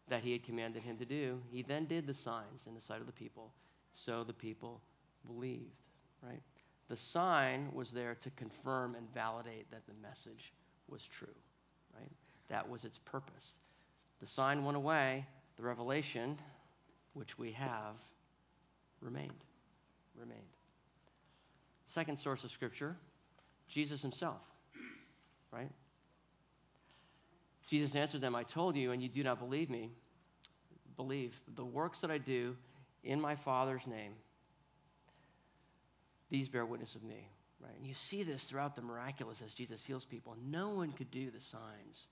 [0.10, 1.40] that he had commanded him to do.
[1.50, 3.54] He then did the signs in the sight of the people,
[3.94, 4.82] so the people
[5.26, 5.80] believed,
[6.22, 6.42] right?
[6.90, 10.52] The sign was there to confirm and validate that the message
[10.90, 11.28] was true,
[11.98, 12.12] right?
[12.50, 13.54] That was its purpose.
[14.20, 16.38] The sign went away, the revelation,
[17.14, 18.02] which we have,
[19.02, 19.32] remained.
[20.20, 20.42] Remained.
[21.88, 22.98] Second source of Scripture,
[23.68, 24.42] Jesus himself,
[25.52, 25.70] right?
[27.68, 29.92] Jesus answered them, I told you, and you do not believe me.
[30.96, 32.56] Believe the works that I do
[33.04, 34.14] in my Father's name
[36.34, 37.30] these bear witness of me.
[37.62, 37.78] Right?
[37.78, 40.36] And you see this throughout the miraculous as Jesus heals people.
[40.44, 42.08] No one could do the signs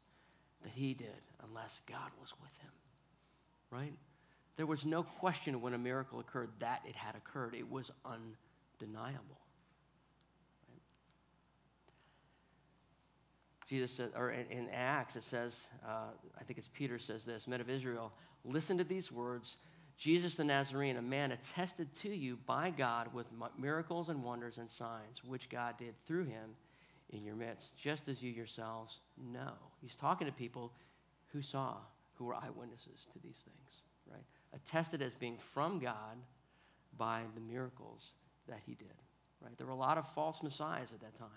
[0.61, 1.09] that he did
[1.43, 2.71] unless God was with him.
[3.71, 3.93] Right?
[4.57, 7.55] There was no question when a miracle occurred that it had occurred.
[7.55, 9.39] It was undeniable.
[10.69, 10.81] Right?
[13.71, 15.57] Jesus said, or in, in Acts, it says,
[15.87, 18.11] uh, I think it's Peter says this, men of Israel,
[18.43, 19.55] listen to these words.
[19.97, 24.69] Jesus the Nazarene, a man attested to you by God with miracles and wonders and
[24.69, 26.49] signs, which God did through him
[27.11, 28.99] in your midst, just as you yourselves
[29.31, 29.53] know.
[29.81, 30.73] He's talking to people
[31.31, 31.77] who saw,
[32.15, 34.25] who were eyewitnesses to these things, right?
[34.53, 36.17] Attested as being from God
[36.97, 38.15] by the miracles
[38.49, 38.87] that he did,
[39.41, 39.57] right?
[39.57, 41.29] There were a lot of false messiahs at that time.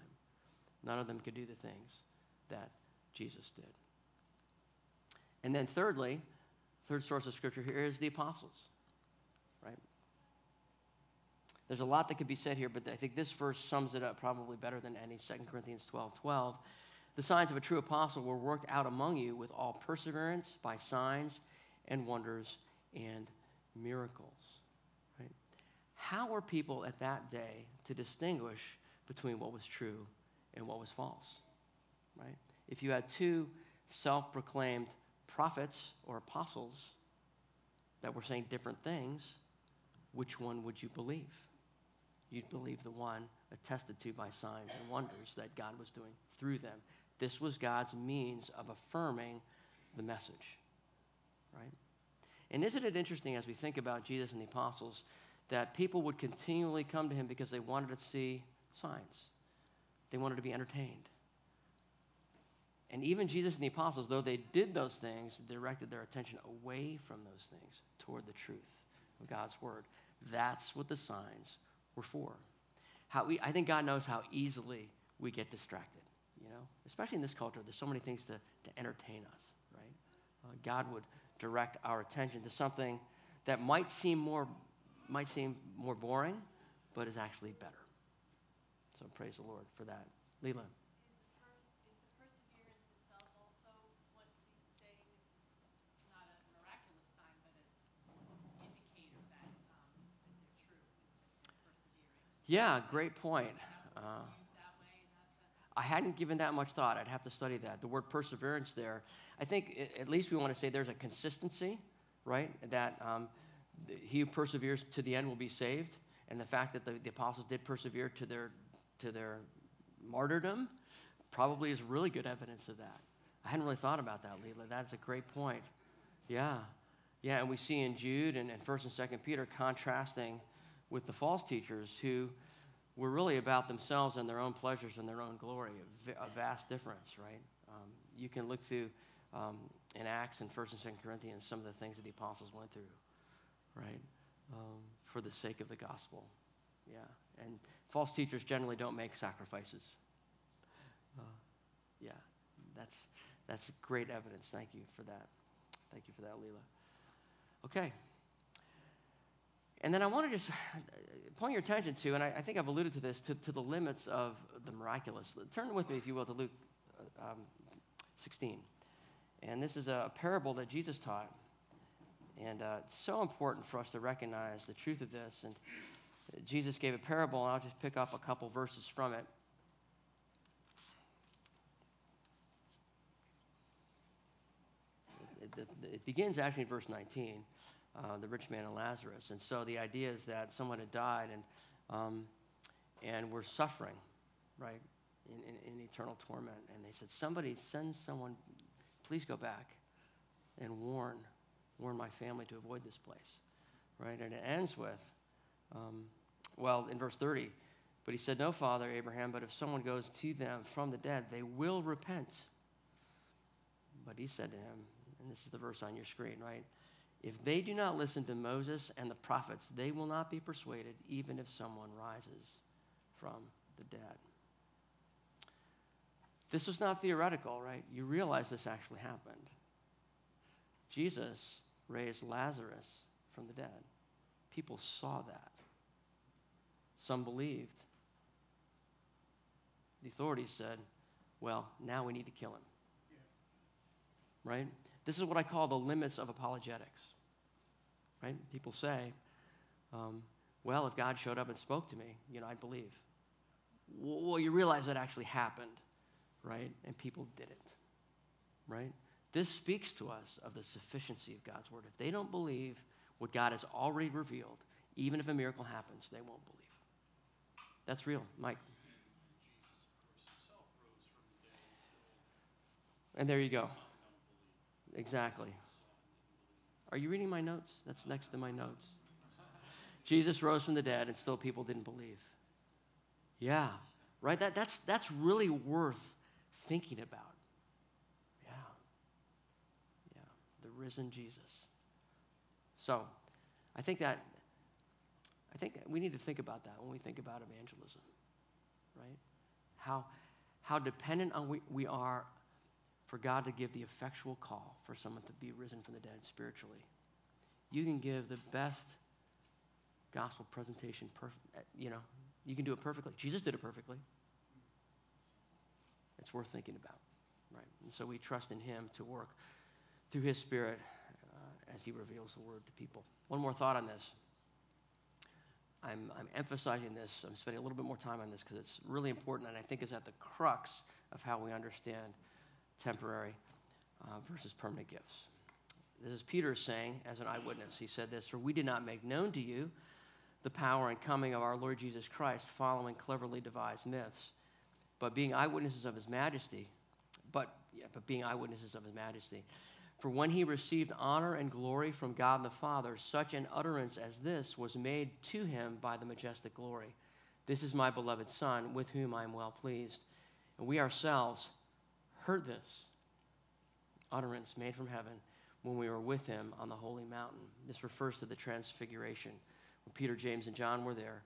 [0.83, 2.03] None of them could do the things
[2.51, 2.71] that
[3.15, 3.73] Jesus did.
[5.43, 6.21] And then, thirdly,
[6.89, 8.67] Third source of scripture here is the apostles,
[9.65, 9.79] right?
[11.69, 14.03] There's a lot that could be said here, but I think this verse sums it
[14.03, 15.17] up probably better than any.
[15.17, 16.57] 2 Corinthians 12 12.
[17.17, 20.77] The signs of a true apostle were worked out among you with all perseverance by
[20.77, 21.41] signs
[21.89, 22.59] and wonders
[22.95, 23.29] and
[23.75, 24.61] miracles.
[25.19, 25.31] Right?
[25.95, 28.77] How were people at that day to distinguish
[29.07, 30.07] between what was true
[30.55, 31.37] and what was false?
[32.17, 32.37] Right?
[32.69, 33.49] If you had two
[33.91, 34.89] self proclaimed
[35.27, 36.91] prophets or apostles
[38.03, 39.27] that were saying different things,
[40.13, 41.33] which one would you believe?
[42.31, 46.59] You'd believe the one attested to by signs and wonders that God was doing through
[46.59, 46.79] them.
[47.19, 49.41] This was God's means of affirming
[49.97, 50.59] the message.
[51.55, 51.73] Right?
[52.51, 55.05] And isn't it interesting as we think about Jesus and the apostles
[55.49, 59.27] that people would continually come to him because they wanted to see signs?
[60.11, 61.09] They wanted to be entertained.
[62.95, 66.97] And even Jesus and the apostles, though they did those things, directed their attention away
[67.09, 68.59] from those things toward the truth
[69.21, 69.85] of God's word.
[70.31, 71.59] That's what the signs
[71.97, 72.33] were for.
[73.09, 76.03] How we, I think God knows how easily we get distracted,
[76.41, 77.59] you know, especially in this culture.
[77.65, 79.41] There's so many things to, to entertain us,
[79.75, 80.45] right?
[80.45, 81.03] Uh, God would
[81.41, 83.01] direct our attention to something
[83.45, 84.47] that might seem more
[85.09, 86.37] might seem more boring,
[86.95, 87.73] but is actually better.
[89.01, 90.07] So praise the Lord for that.
[90.43, 90.69] Leland.
[102.47, 103.53] Yeah, great point.
[103.97, 104.01] Uh,
[105.77, 106.97] I hadn't given that much thought.
[106.97, 107.81] I'd have to study that.
[107.81, 109.03] The word perseverance there,
[109.41, 111.79] I think at least we want to say there's a consistency,
[112.25, 112.51] right?
[112.71, 113.29] That um,
[113.89, 115.97] he who perseveres to the end will be saved.
[116.29, 118.51] And the fact that the, the apostles did persevere to their,
[119.01, 119.39] to their
[120.09, 120.69] martyrdom
[121.31, 123.01] probably is really good evidence of that.
[123.45, 124.69] I hadn't really thought about that, Leela.
[124.69, 125.63] That's a great point.
[126.29, 126.59] Yeah.
[127.23, 130.41] Yeah, and we see in Jude and, and 1st and 2nd Peter contrasting
[130.95, 132.31] with the false teachers who
[132.97, 135.73] were really about themselves and their own pleasures and their own glory.
[136.07, 137.41] A, vast difference, right?
[137.69, 138.89] Um, you can look through
[139.35, 139.57] um,
[139.99, 142.73] in Acts and 1st and 2nd Corinthians some of the things that the apostles went
[142.73, 142.83] through,
[143.75, 144.01] right?
[144.53, 146.23] Um, for the sake of the gospel.
[146.87, 146.99] Yeah.
[147.45, 149.97] And false teachers generally don't make sacrifices.
[151.19, 151.23] Uh,
[152.01, 152.13] yeah.
[152.77, 152.95] That's,
[153.49, 154.49] that's great evidence.
[154.53, 155.27] Thank you for that.
[155.91, 156.63] Thank you for that, Leela.
[157.65, 157.93] Okay.
[159.85, 160.51] And then I want to just
[161.37, 163.61] point your attention to, and I, I think I've alluded to this, to, to, the
[163.61, 165.35] limits of the miraculous.
[165.55, 166.51] Turn with me, if you will, to Luke
[166.99, 167.39] uh, um,
[168.17, 168.61] 16.
[169.43, 171.31] And this is a parable that Jesus taught.
[172.43, 175.45] And uh, it's so important for us to recognize the truth of this.
[175.45, 175.55] And
[176.47, 179.27] Jesus gave a parable, and I'll just pick up a couple verses from it.
[185.43, 187.45] It, it, it begins actually in verse 19
[187.97, 189.31] uh, the rich man and Lazarus.
[189.31, 191.43] And so the idea is that someone had died and,
[191.91, 192.25] um,
[193.03, 193.95] and we're suffering,
[194.59, 194.81] right,
[195.29, 196.57] in, in, in eternal torment.
[196.75, 198.37] And they said, Somebody send someone,
[199.07, 199.71] please go back
[200.61, 201.19] and warn,
[201.79, 203.39] warn my family to avoid this place,
[203.99, 204.19] right?
[204.21, 205.01] And it ends with,
[205.75, 206.05] um,
[206.57, 207.51] well, in verse 30,
[208.07, 211.25] but he said, No, Father Abraham, but if someone goes to them from the dead,
[211.31, 212.45] they will repent.
[214.07, 214.85] But he said to him,
[215.23, 216.65] and this is the verse on your screen, right?
[217.25, 220.95] If they do not listen to Moses and the prophets, they will not be persuaded,
[221.09, 222.59] even if someone rises
[223.19, 223.43] from
[223.79, 224.19] the dead.
[226.51, 227.83] This was not theoretical, right?
[227.91, 229.49] You realize this actually happened.
[230.91, 232.87] Jesus raised Lazarus
[233.35, 233.85] from the dead.
[234.55, 235.53] People saw that.
[236.99, 237.85] Some believed.
[240.03, 240.79] The authorities said,
[241.41, 242.61] well, now we need to kill him.
[243.11, 244.53] Yeah.
[244.53, 244.67] Right?
[245.07, 247.14] This is what I call the limits of apologetics
[248.25, 248.37] right?
[248.53, 249.13] People say,
[249.93, 250.23] um,
[250.63, 252.91] well, if God showed up and spoke to me, you know, I'd believe.
[254.01, 255.71] Well, you realize that actually happened,
[256.43, 256.71] right?
[256.87, 257.73] And people did it,
[258.67, 258.93] right?
[259.33, 261.85] This speaks to us of the sufficiency of God's word.
[261.87, 262.79] If they don't believe
[263.19, 264.57] what God has already revealed,
[264.97, 266.61] even if a miracle happens, they won't believe.
[267.87, 268.59] That's real, Mike.
[273.17, 273.69] And there you go.
[274.97, 275.49] Exactly.
[276.93, 277.73] Are you reading my notes?
[277.87, 278.87] That's next to my notes.
[280.05, 282.19] Jesus rose from the dead and still people didn't believe.
[283.39, 283.69] Yeah,
[284.21, 284.39] right?
[284.39, 286.03] That, that's, that's really worth
[286.69, 287.21] thinking about.
[288.45, 288.53] Yeah.
[290.15, 290.23] Yeah.
[290.63, 291.39] The risen Jesus.
[292.77, 293.03] So
[293.77, 294.19] I think that
[295.55, 298.01] I think we need to think about that when we think about evangelism.
[298.97, 299.19] Right?
[299.77, 300.05] How
[300.63, 302.25] how dependent on we, we are
[303.15, 306.19] for God to give the effectual call for someone to be risen from the dead
[306.23, 306.81] spiritually.
[307.71, 308.89] You can give the best
[310.13, 312.01] gospel presentation, perf- you know,
[312.45, 313.13] you can do it perfectly.
[313.17, 313.99] Jesus did it perfectly.
[316.19, 316.97] It's worth thinking about,
[317.55, 317.63] right?
[317.85, 319.29] And so we trust in Him to work
[320.11, 320.81] through His Spirit
[321.37, 323.05] uh, as He reveals the Word to people.
[323.29, 324.11] One more thought on this.
[325.85, 327.25] I'm, I'm emphasizing this.
[327.25, 329.63] I'm spending a little bit more time on this because it's really important, and I
[329.63, 332.13] think is at the crux of how we understand
[332.83, 333.35] temporary
[334.03, 335.15] uh, versus permanent gifts.
[336.03, 339.05] This is Peter saying, as an eyewitness, he said this For we did not make
[339.05, 339.71] known to you
[340.43, 344.33] the power and coming of our Lord Jesus Christ, following cleverly devised myths,
[344.99, 346.69] but being eyewitnesses of his majesty,
[347.33, 349.45] but, yeah, but being eyewitnesses of his majesty.
[349.99, 354.19] For when he received honor and glory from God the Father, such an utterance as
[354.19, 356.95] this was made to him by the majestic glory.
[357.47, 360.01] This is my beloved Son, with whom I am well pleased.
[360.59, 361.49] And we ourselves
[362.25, 362.85] heard this
[364.11, 365.13] utterance made from heaven
[365.61, 367.45] when we were with him on the holy mountain.
[367.69, 369.33] This refers to the transfiguration
[369.85, 371.21] when Peter, James, and John were there,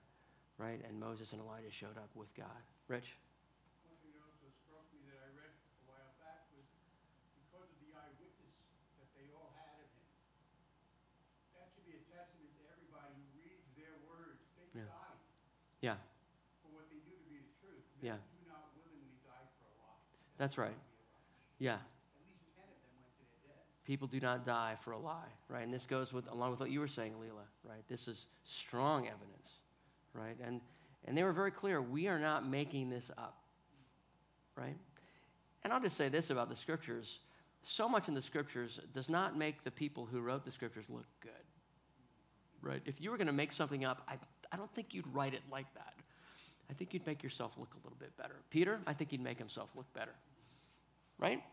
[0.57, 0.79] right?
[0.83, 2.59] And Moses and Elijah showed up with God.
[2.91, 3.15] Rich?
[3.87, 3.95] One
[4.43, 6.67] thing struck me that I read a while back was
[7.47, 8.55] because of the eyewitness
[8.99, 10.07] that they all had of him.
[11.55, 14.43] That should be a testament to everybody who reads their words.
[14.75, 14.83] Yeah.
[15.79, 15.99] Yeah.
[16.59, 17.87] For what they knew to be the truth.
[18.03, 18.19] Men yeah.
[18.19, 19.95] do not willingly die for a lie.
[20.35, 20.75] That's, That's right.
[21.59, 21.73] Yeah.
[21.75, 21.79] At
[22.27, 23.71] least ten of them went to their deaths.
[23.85, 25.63] People do not die for a lie, right?
[25.63, 27.83] And this goes with along with what you were saying, Leela, right?
[27.89, 29.59] This is strong evidence,
[30.13, 30.37] right?
[30.45, 30.61] And
[31.05, 31.81] and they were very clear.
[31.81, 33.37] We are not making this up.
[34.57, 34.77] right?
[35.63, 37.19] And I'll just say this about the scriptures
[37.63, 41.05] so much in the scriptures does not make the people who wrote the scriptures look
[41.21, 41.31] good,
[42.61, 42.81] right?
[42.85, 44.15] If you were going to make something up, I,
[44.51, 45.93] I don't think you'd write it like that.
[46.69, 48.35] I think you'd make yourself look a little bit better.
[48.49, 50.13] Peter, I think he'd make himself look better,
[51.19, 51.43] right?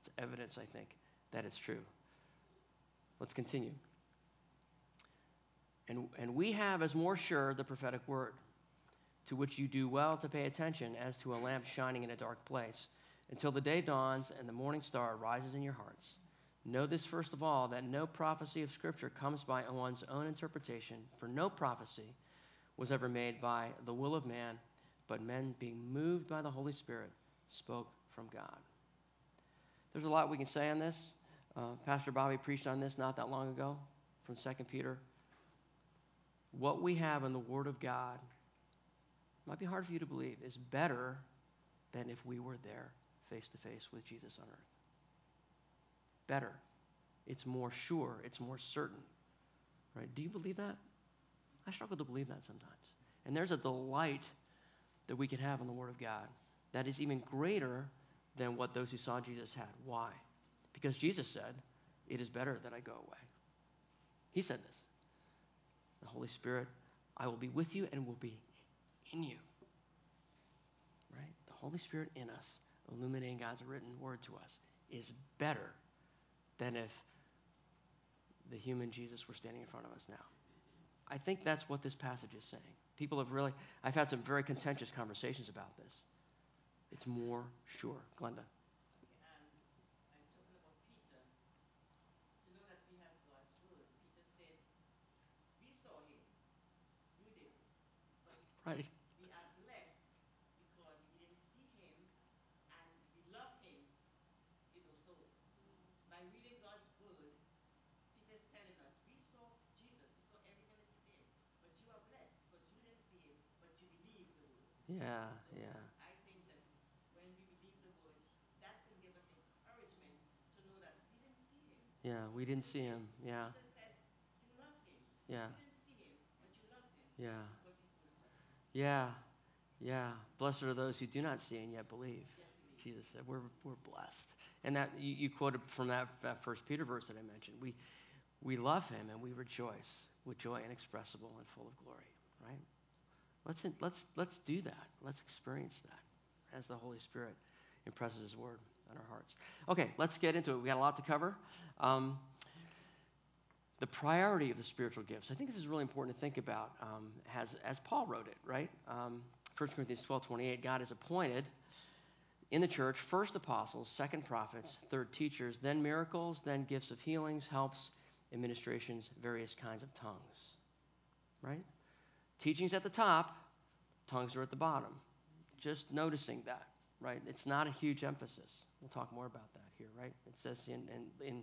[0.00, 0.88] It's evidence, I think,
[1.32, 1.82] that it's true.
[3.18, 3.72] Let's continue.
[5.88, 8.34] And, and we have as more sure the prophetic word,
[9.26, 12.16] to which you do well to pay attention as to a lamp shining in a
[12.16, 12.88] dark place,
[13.30, 16.14] until the day dawns and the morning star rises in your hearts.
[16.66, 20.96] Know this first of all, that no prophecy of Scripture comes by one's own interpretation,
[21.18, 22.14] for no prophecy
[22.76, 24.58] was ever made by the will of man,
[25.08, 27.10] but men being moved by the Holy Spirit
[27.48, 28.58] spoke from God.
[29.94, 31.12] There's a lot we can say on this.
[31.56, 33.78] Uh, Pastor Bobby preached on this not that long ago
[34.24, 34.98] from 2 Peter.
[36.58, 38.18] What we have in the Word of God
[39.46, 41.16] might be hard for you to believe is better
[41.92, 42.90] than if we were there
[43.30, 44.58] face to face with Jesus on earth.
[46.26, 46.52] Better.
[47.26, 48.20] It's more sure.
[48.24, 48.98] It's more certain.
[49.94, 50.12] Right?
[50.14, 50.76] Do you believe that?
[51.66, 52.72] I struggle to believe that sometimes.
[53.26, 54.24] And there's a delight
[55.06, 56.26] that we can have in the Word of God
[56.72, 57.86] that is even greater
[58.36, 59.68] than what those who saw Jesus had.
[59.84, 60.10] Why?
[60.72, 61.54] Because Jesus said,
[62.08, 63.18] It is better that I go away.
[64.32, 64.76] He said this.
[66.02, 66.68] The Holy Spirit,
[67.16, 68.38] I will be with you and will be
[69.12, 69.36] in you.
[71.16, 71.32] Right?
[71.46, 72.58] The Holy Spirit in us,
[72.92, 74.58] illuminating God's written word to us,
[74.90, 75.70] is better
[76.58, 76.90] than if
[78.50, 80.16] the human Jesus were standing in front of us now.
[81.08, 82.62] I think that's what this passage is saying.
[82.96, 86.02] People have really, I've had some very contentious conversations about this.
[86.94, 88.00] It's more sure.
[88.18, 88.44] Glenda.
[98.64, 98.88] Right.
[99.20, 100.08] We are blessed
[100.56, 102.00] because we didn't see him
[102.72, 103.76] and we love him,
[104.72, 104.96] you know.
[105.04, 105.12] So
[106.08, 107.36] by reading God's word,
[108.16, 111.28] Peter's telling us we saw Jesus, we saw everything that he did,
[111.60, 114.64] but you are blessed because you didn't see him, but you believe the word.
[114.88, 115.84] Yeah, so yeah.
[116.00, 116.64] I think that
[117.12, 118.24] when we believe the word,
[118.64, 120.24] that can give us encouragement
[120.56, 121.84] to know that we didn't see him.
[122.04, 123.08] Yeah, we didn't see him.
[123.24, 123.46] Yeah.
[123.54, 123.96] Peter said,
[124.44, 125.00] you love him.
[125.26, 125.48] Yeah.
[125.48, 127.24] You didn't see him, but you love him.
[127.24, 127.48] Yeah.
[127.64, 128.82] Because he first loved you.
[128.84, 129.08] Yeah.
[129.80, 130.10] Yeah.
[130.38, 132.28] Blessed are those who do not see and yet believe.
[132.36, 132.44] Yet
[132.76, 133.00] believe.
[133.00, 134.28] Jesus said, we're, we're blessed.
[134.64, 137.56] And that you, you quoted from that, that first Peter verse that I mentioned.
[137.58, 137.74] We,
[138.42, 139.94] we love him and we rejoice
[140.26, 142.04] with joy inexpressible and full of glory,
[142.44, 142.60] right?
[143.46, 144.86] Let's, let's, let's do that.
[145.02, 147.34] Let's experience that as the Holy Spirit
[147.86, 148.60] impresses his word
[148.94, 149.34] on our hearts.
[149.68, 150.58] Okay, let's get into it.
[150.58, 151.36] We got a lot to cover.
[151.80, 152.18] Um,
[153.80, 155.30] the priority of the spiritual gifts.
[155.30, 158.36] I think this is really important to think about um, as, as Paul wrote it,
[158.46, 158.70] right?
[158.88, 159.22] Um,
[159.58, 161.44] 1 Corinthians 12 28, God has appointed
[162.50, 167.46] in the church first apostles, second prophets, third teachers, then miracles, then gifts of healings,
[167.46, 167.90] helps,
[168.32, 170.56] administrations, various kinds of tongues.
[171.42, 171.64] Right?
[172.40, 173.36] Teaching's at the top,
[174.06, 174.94] tongues are at the bottom.
[175.58, 176.68] Just noticing that,
[177.04, 177.20] right?
[177.26, 178.64] It's not a huge emphasis.
[178.80, 180.12] We'll talk more about that here, right?
[180.26, 181.42] It says in, in, in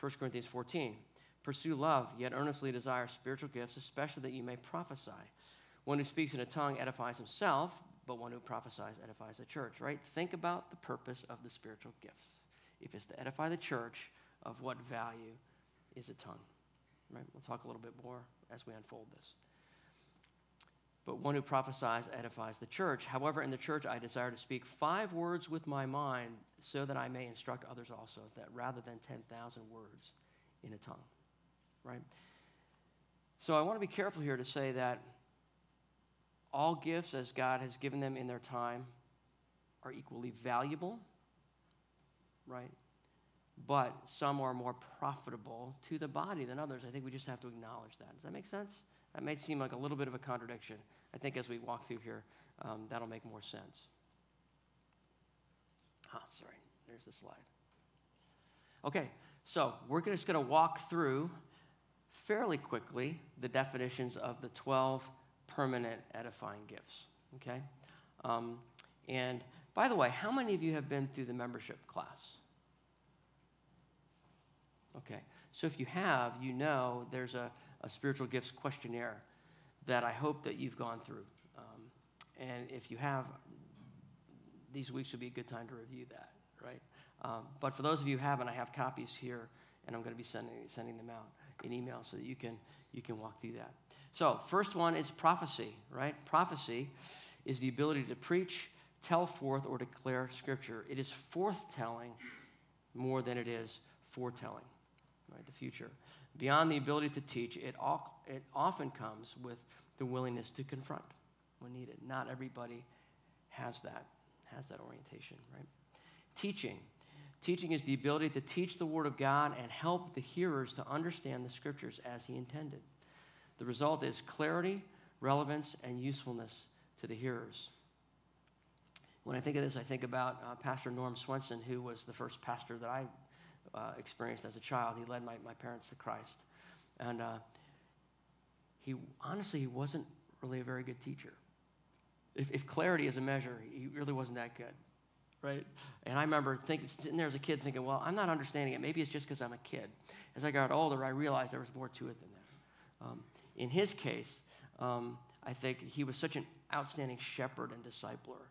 [0.00, 0.96] 1 Corinthians 14
[1.42, 5.10] Pursue love, yet earnestly desire spiritual gifts, especially that you may prophesy.
[5.84, 7.70] One who speaks in a tongue edifies himself,
[8.06, 10.00] but one who prophesies edifies the church, right?
[10.14, 12.38] Think about the purpose of the spiritual gifts.
[12.80, 14.10] If it's to edify the church,
[14.44, 15.34] of what value
[15.96, 16.40] is a tongue?
[17.10, 17.24] Right?
[17.32, 18.20] We'll talk a little bit more
[18.52, 19.34] as we unfold this.
[21.06, 23.04] But one who prophesies edifies the church.
[23.04, 26.96] However, in the church I desire to speak five words with my mind so that
[26.96, 30.12] I may instruct others also, that rather than 10,000 words
[30.62, 31.02] in a tongue.
[31.84, 32.00] Right?
[33.38, 35.02] So I want to be careful here to say that
[36.54, 38.86] all gifts, as God has given them in their time,
[39.82, 40.98] are equally valuable,
[42.46, 42.70] right?
[43.66, 46.82] But some are more profitable to the body than others.
[46.86, 48.14] I think we just have to acknowledge that.
[48.14, 48.78] Does that make sense?
[49.14, 50.76] That may seem like a little bit of a contradiction.
[51.14, 52.24] I think as we walk through here,
[52.62, 53.80] um, that'll make more sense.
[56.12, 56.54] Ah, sorry.
[56.88, 57.34] There's the slide.
[58.84, 59.08] Okay,
[59.44, 61.30] so we're just going to walk through
[62.26, 65.02] fairly quickly the definitions of the 12
[65.46, 67.04] permanent edifying gifts.
[67.36, 67.60] Okay?
[68.24, 68.58] Um,
[69.08, 69.42] and
[69.74, 72.36] by the way, how many of you have been through the membership class?
[75.06, 75.20] Okay.
[75.52, 77.50] So if you have, you know there's a,
[77.82, 79.22] a spiritual gifts questionnaire
[79.86, 81.24] that I hope that you've gone through.
[81.58, 81.82] Um,
[82.40, 83.26] and if you have,
[84.72, 86.30] these weeks would be a good time to review that,
[86.64, 86.80] right?
[87.22, 89.48] Um, but for those of you who haven't, I have copies here,
[89.86, 91.28] and I'm going to be sending, sending them out
[91.62, 92.58] in email so that you can,
[92.92, 93.72] you can walk through that.
[94.12, 96.14] So, first one is prophecy, right?
[96.26, 96.88] Prophecy
[97.44, 98.68] is the ability to preach,
[99.02, 100.84] tell forth or declare Scripture.
[100.88, 102.12] It is forthtelling
[102.94, 103.80] more than it is
[104.10, 104.64] foretelling,
[105.32, 105.44] right?
[105.46, 105.90] The future.
[106.38, 109.58] Beyond the ability to teach, it, all, it often comes with
[109.98, 111.04] the willingness to confront
[111.60, 111.96] when needed.
[112.06, 112.84] Not everybody
[113.48, 114.06] has that,
[114.46, 115.66] has that orientation, right?
[116.36, 116.78] Teaching.
[117.40, 120.88] Teaching is the ability to teach the Word of God and help the hearers to
[120.88, 122.80] understand the Scriptures as He intended.
[123.58, 124.82] The result is clarity,
[125.20, 126.64] relevance, and usefulness
[127.00, 127.70] to the hearers.
[129.24, 132.12] When I think of this, I think about uh, Pastor Norm Swenson, who was the
[132.12, 133.04] first pastor that I
[133.74, 134.96] uh, experienced as a child.
[134.98, 136.38] He led my, my parents to Christ.
[137.00, 137.38] And uh,
[138.80, 140.06] he honestly, he wasn't
[140.42, 141.32] really a very good teacher.
[142.34, 144.74] If, if clarity is a measure, he really wasn't that good,
[145.42, 145.64] right?
[146.04, 148.80] And I remember thinking, sitting there as a kid thinking, well, I'm not understanding it.
[148.80, 149.88] Maybe it's just because I'm a kid.
[150.36, 153.06] As I got older, I realized there was more to it than that.
[153.06, 153.24] Um,
[153.56, 154.40] in his case,
[154.80, 155.16] um,
[155.46, 158.42] I think he was such an outstanding shepherd and discipler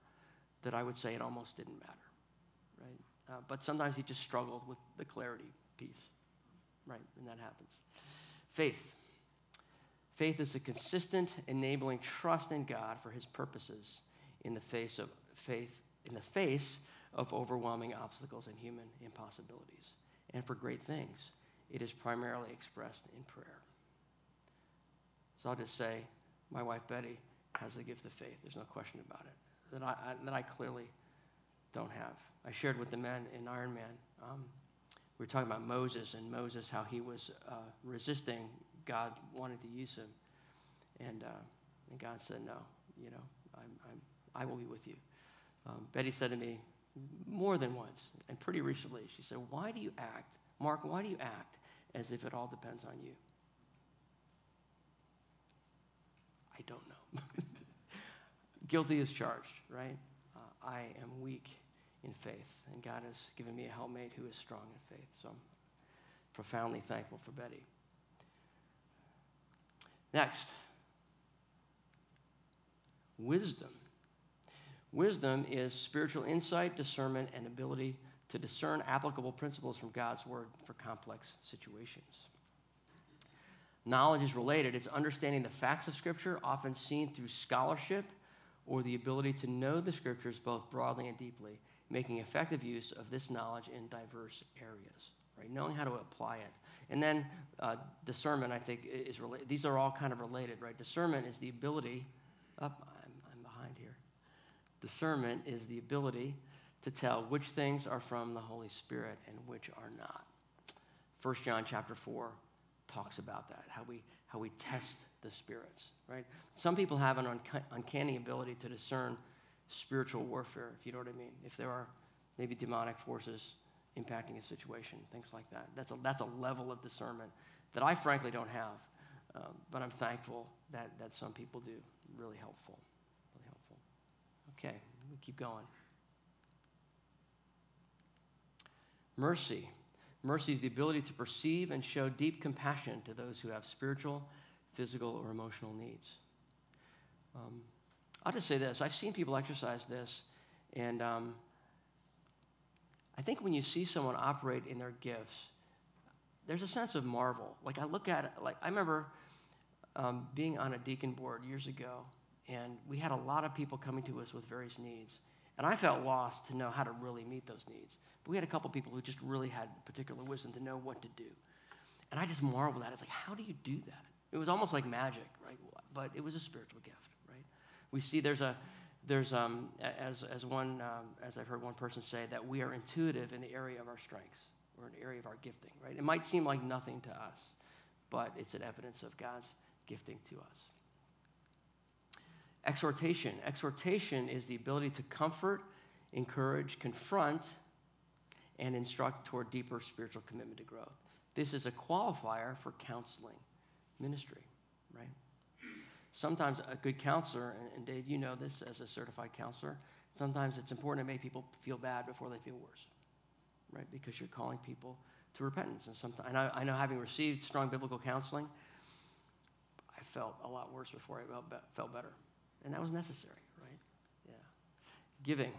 [0.63, 2.12] that I would say it almost didn't matter?
[3.29, 6.09] Uh, but sometimes he just struggled with the clarity piece,
[6.85, 6.99] right?
[7.17, 7.71] And that happens.
[8.51, 8.81] Faith.
[10.15, 14.01] Faith is a consistent, enabling trust in God for His purposes
[14.43, 15.71] in the face of faith,
[16.05, 16.77] in the face
[17.15, 19.93] of overwhelming obstacles and human impossibilities.
[20.33, 21.31] And for great things,
[21.71, 23.57] it is primarily expressed in prayer.
[25.41, 26.01] So I'll just say,
[26.51, 27.17] my wife Betty
[27.55, 28.37] has the gift of faith.
[28.43, 29.33] There's no question about it
[29.73, 30.85] that I, I that I clearly
[31.73, 32.13] don't have.
[32.45, 33.83] I shared with the men in Iron Man.
[34.21, 34.45] Um,
[35.17, 38.49] we were talking about Moses and Moses, how he was uh, resisting
[38.85, 40.09] God wanted to use him,
[40.99, 41.41] and uh,
[41.89, 42.57] and God said, "No,
[42.97, 43.23] you know,
[43.55, 44.01] I'm, I'm
[44.35, 44.95] I will be with you."
[45.65, 46.59] Um, Betty said to me
[47.27, 50.83] more than once, and pretty recently, she said, "Why do you act, Mark?
[50.83, 51.57] Why do you act
[51.95, 53.11] as if it all depends on you?"
[56.57, 57.21] I don't know.
[58.67, 59.97] Guilty as charged, right?
[60.35, 61.49] Uh, I am weak
[62.03, 65.07] in faith, and God has given me a helpmate who is strong in faith.
[65.21, 65.35] So I'm
[66.33, 67.63] profoundly thankful for Betty.
[70.13, 70.51] Next,
[73.17, 73.69] wisdom.
[74.91, 77.95] Wisdom is spiritual insight, discernment, and ability
[78.29, 82.27] to discern applicable principles from God's Word for complex situations.
[83.85, 84.75] Knowledge is related.
[84.75, 88.05] It's understanding the facts of Scripture, often seen through scholarship
[88.65, 91.59] or the ability to know the Scriptures both broadly and deeply,
[91.89, 95.51] making effective use of this knowledge in diverse areas, right?
[95.51, 96.51] Knowing how to apply it.
[96.89, 97.25] And then
[97.59, 97.75] uh,
[98.05, 99.47] discernment, I think, is related.
[99.47, 100.77] These are all kind of related, right?
[100.77, 102.05] Discernment is the ability,
[102.59, 103.95] up, oh, I'm, I'm behind here.
[104.81, 106.35] Discernment is the ability
[106.83, 110.25] to tell which things are from the Holy Spirit and which are not.
[111.21, 112.31] 1 John chapter 4
[112.87, 116.25] talks about that, how we, how we test the spirits, right?
[116.55, 117.39] Some people have an
[117.71, 119.17] uncanny ability to discern
[119.73, 121.31] spiritual warfare, if you know what I mean.
[121.45, 121.87] If there are
[122.37, 123.53] maybe demonic forces
[123.97, 125.67] impacting a situation, things like that.
[125.75, 127.29] That's a, that's a level of discernment
[127.73, 128.77] that I frankly don't have,
[129.35, 131.71] um, but I'm thankful that, that some people do.
[132.17, 132.77] Really helpful.
[133.33, 133.77] Really helpful.
[134.57, 134.75] Okay,
[135.11, 135.65] we keep going.
[139.17, 139.67] Mercy.
[140.23, 144.23] Mercy is the ability to perceive and show deep compassion to those who have spiritual,
[144.73, 146.13] physical, or emotional needs.
[147.35, 147.61] Um,
[148.25, 150.21] I'll just say this I've seen people exercise this,
[150.75, 151.35] and um,
[153.17, 155.47] I think when you see someone operate in their gifts,
[156.47, 157.55] there's a sense of marvel.
[157.63, 159.05] Like I look at it, like I remember
[159.95, 162.05] um, being on a deacon board years ago,
[162.47, 165.19] and we had a lot of people coming to us with various needs.
[165.57, 167.95] And I felt lost to know how to really meet those needs.
[168.23, 171.01] But we had a couple people who just really had particular wisdom to know what
[171.03, 171.29] to do.
[172.11, 172.93] And I just marveled at it.
[172.93, 174.05] It's like, how do you do that?
[174.31, 175.57] It was almost like magic, right?
[175.93, 177.12] But it was a spiritual gift?
[177.93, 178.57] We see there's a,
[179.07, 182.73] there's um, as as one um, as I've heard one person say that we are
[182.73, 184.49] intuitive in the area of our strengths
[184.81, 185.95] or an area of our gifting, right?
[185.95, 187.37] It might seem like nothing to us,
[188.09, 189.47] but it's an evidence of God's
[189.85, 190.57] gifting to us.
[192.65, 193.35] Exhortation.
[193.45, 195.61] Exhortation is the ability to comfort,
[196.13, 197.47] encourage, confront,
[198.57, 200.97] and instruct toward deeper spiritual commitment to growth.
[201.35, 203.35] This is a qualifier for counseling
[203.99, 204.41] ministry,
[204.97, 205.07] right?
[206.13, 209.77] Sometimes a good counselor, and Dave, you know this as a certified counselor,
[210.15, 212.85] sometimes it's important to make people feel bad before they feel worse,
[213.71, 213.87] right?
[213.91, 214.95] Because you're calling people
[215.33, 215.87] to repentance.
[215.87, 218.47] And sometimes, and I, I know having received strong biblical counseling,
[219.97, 221.45] I felt a lot worse before I felt,
[221.75, 222.13] felt better.
[222.63, 223.79] And that was necessary, right?
[224.27, 224.35] Yeah.
[225.23, 225.51] Giving.